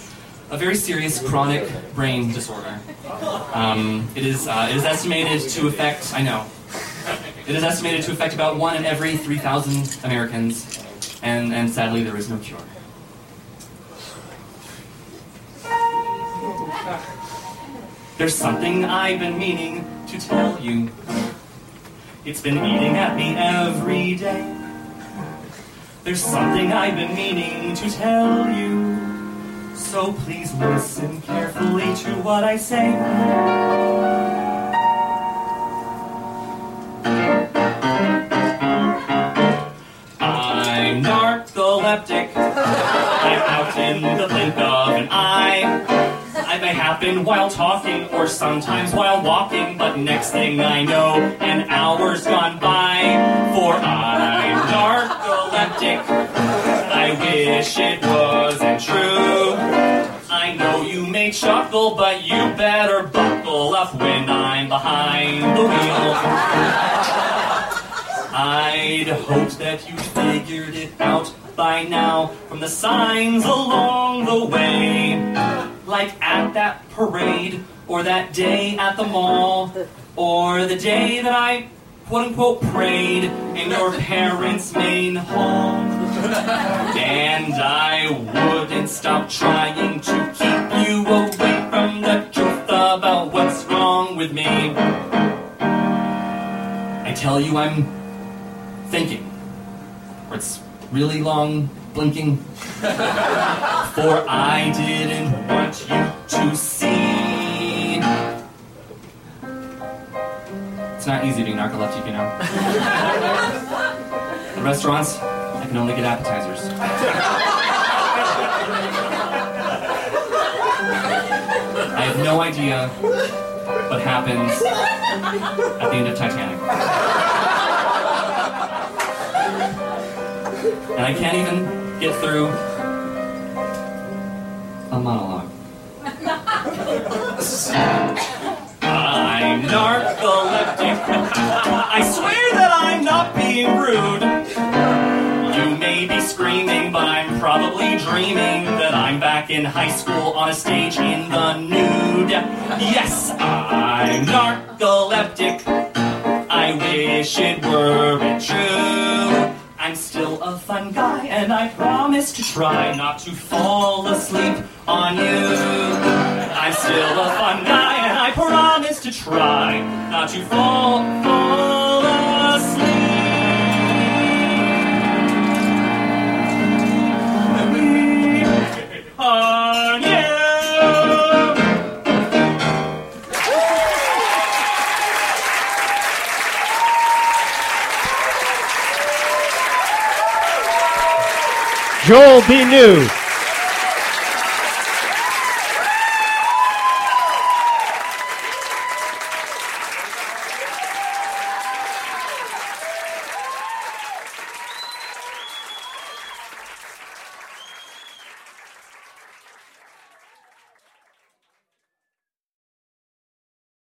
a 0.52 0.58
very 0.58 0.76
serious 0.76 1.20
chronic 1.28 1.68
brain 1.96 2.32
disorder. 2.32 2.80
Um, 3.54 4.08
it 4.16 4.26
is 4.26 4.48
uh, 4.48 4.68
it 4.70 4.76
is 4.76 4.84
estimated 4.86 5.50
to 5.50 5.68
affect. 5.68 6.14
I 6.14 6.22
know. 6.22 6.46
It 7.48 7.56
is 7.56 7.64
estimated 7.64 8.06
to 8.06 8.12
affect 8.12 8.34
about 8.34 8.58
one 8.58 8.76
in 8.76 8.86
every 8.86 9.18
three 9.18 9.40
thousand 9.40 9.98
Americans, 10.04 10.83
and 11.24 11.54
and 11.54 11.70
sadly 11.70 12.04
there 12.04 12.18
is 12.18 12.30
no 12.30 12.38
cure. 12.38 12.60
There's 18.18 18.36
something 18.36 18.86
I've 18.86 19.20
been 19.20 19.40
meaning 19.40 19.90
to 20.08 20.20
tell 20.20 20.60
you. 20.60 20.90
It's 22.26 22.42
been 22.42 22.58
eating 22.58 22.96
at 22.96 23.16
me 23.16 23.36
every 23.36 24.16
day. 24.16 24.56
There's 26.04 26.24
something 26.24 26.72
I've 26.72 26.96
been 26.96 27.16
meaning 27.16 27.76
to 27.76 27.90
tell 27.90 28.50
you. 28.54 29.76
So 29.76 30.14
please 30.14 30.54
listen 30.56 31.22
carefully 31.22 31.96
to 31.96 32.12
what 32.22 32.44
I 32.44 32.58
say. 32.58 33.93
Happen 46.74 47.24
while 47.24 47.50
talking 47.50 48.06
or 48.10 48.28
sometimes 48.28 48.94
while 48.94 49.24
walking, 49.24 49.78
but 49.78 49.98
next 49.98 50.32
thing 50.32 50.60
I 50.60 50.84
know, 50.84 51.16
an 51.40 51.70
hour's 51.70 52.26
gone 52.26 52.60
by. 52.60 53.02
For 53.56 53.74
I'm 53.74 54.58
narcoleptic. 54.68 56.00
I 56.92 57.12
wish 57.20 57.78
it 57.78 58.02
wasn't 58.02 58.82
true. 58.82 59.54
I 60.30 60.56
know 60.58 60.82
you 60.82 61.06
may 61.06 61.32
chuckle, 61.32 61.96
but 61.96 62.24
you 62.24 62.38
better 62.58 63.04
buckle 63.08 63.76
up 63.76 63.94
when 63.96 64.30
I'm 64.30 64.68
behind 64.68 65.58
the 65.58 65.62
wheel. 65.62 66.14
I'd 68.36 69.08
hoped 69.08 69.60
that 69.60 69.88
you 69.88 69.96
figured 69.96 70.76
it 70.76 71.00
out 71.00 71.32
by 71.56 71.84
now 71.84 72.28
from 72.50 72.60
the 72.60 72.68
signs 72.68 73.46
along 73.46 74.26
the 74.26 74.46
way. 74.46 75.73
Like 75.86 76.22
at 76.22 76.54
that 76.54 76.90
parade, 76.92 77.64
or 77.88 78.04
that 78.04 78.34
day 78.34 78.78
at 78.78 78.96
the 78.96 79.04
mall, 79.04 79.72
or 80.16 80.66
the 80.66 80.78
day 80.78 81.22
that 81.22 81.34
I 81.34 81.68
quote 82.08 82.28
unquote 82.28 82.62
prayed 82.62 83.26
in 83.26 83.70
your 83.70 83.92
parents' 83.92 84.74
main 84.74 85.16
hall. 85.16 85.76
And 86.96 87.54
I 87.56 88.10
wouldn't 88.10 88.90
stop 88.90 89.30
trying 89.30 90.00
to 90.02 90.32
keep 90.34 90.72
you 90.88 91.06
away 91.06 91.68
from 91.70 92.02
the 92.02 92.30
truth 92.32 92.64
about 92.64 93.34
what's 93.34 93.66
wrong 93.66 94.16
with 94.16 94.32
me. 94.32 94.74
I 97.06 97.14
tell 97.16 97.42
you, 97.42 97.58
I'm 97.58 97.86
thinking. 98.88 99.30
It's 100.32 100.60
really 100.92 101.22
long 101.22 101.70
blinking. 101.94 102.38
For 102.38 104.26
I 104.28 104.72
didn't 104.76 105.48
want 105.48 105.82
you 105.90 106.12
to 106.28 106.56
see. 106.56 108.00
It's 110.96 111.08
not 111.08 111.26
easy 111.26 111.44
being 111.44 111.58
narcoleptic, 111.58 112.06
you 112.06 112.14
know. 112.14 112.24
In 114.58 114.64
restaurants, 114.64 115.18
I 115.18 115.66
can 115.68 115.78
only 115.78 115.94
get 115.96 116.06
appetizers. 116.06 116.62
I 121.96 122.06
have 122.06 122.18
no 122.18 122.42
idea 122.42 122.88
what 122.90 124.02
happens 124.02 124.62
at 125.82 125.90
the 125.90 125.96
end 125.96 126.08
of 126.08 126.18
Titanic. 126.18 126.60
And 130.96 131.06
I 131.06 131.14
can't 131.14 131.36
even 131.36 131.83
get 132.04 132.20
through 132.20 132.48
a 134.92 135.00
monologue. 135.00 135.50
I'm 138.82 139.62
narcoleptic. 139.62 140.98
I 141.98 142.02
swear 142.14 142.46
that 142.60 142.72
I'm 142.74 143.06
not 143.06 143.34
being 143.38 143.78
rude. 143.78 144.22
You 145.56 145.78
may 145.78 146.06
be 146.06 146.20
screaming, 146.20 146.92
but 146.92 147.08
I'm 147.08 147.40
probably 147.40 147.98
dreaming 148.00 148.66
that 148.82 148.94
I'm 148.94 149.22
back 149.22 149.50
in 149.50 149.64
high 149.64 149.92
school 149.92 150.34
on 150.34 150.50
a 150.50 150.54
stage 150.54 150.98
in 150.98 151.30
the 151.30 151.58
nude. 151.58 152.32
Yes, 152.32 153.32
I'm 153.40 154.26
narcoleptic. 154.26 155.64
I 156.50 156.74
wish 156.74 157.40
it 157.40 157.64
weren't 157.64 158.23
and 161.44 161.52
I 161.52 161.68
promise 161.68 162.32
to 162.34 162.44
try 162.44 162.96
not 162.96 163.20
to 163.20 163.32
fall 163.32 164.08
asleep 164.08 164.64
on 164.88 165.18
you. 165.18 165.24
I'm 165.24 166.72
still 166.72 167.20
a 167.20 167.30
fun 167.38 167.66
guy, 167.66 168.08
and 168.08 168.18
I 168.18 168.32
promise 168.32 169.02
to 169.02 169.12
try 169.12 169.82
not 170.10 170.30
to 170.30 170.46
fall, 170.46 171.00
fall 171.22 171.83
Joel 192.06 192.42
B. 192.50 192.66
New, 192.66 193.08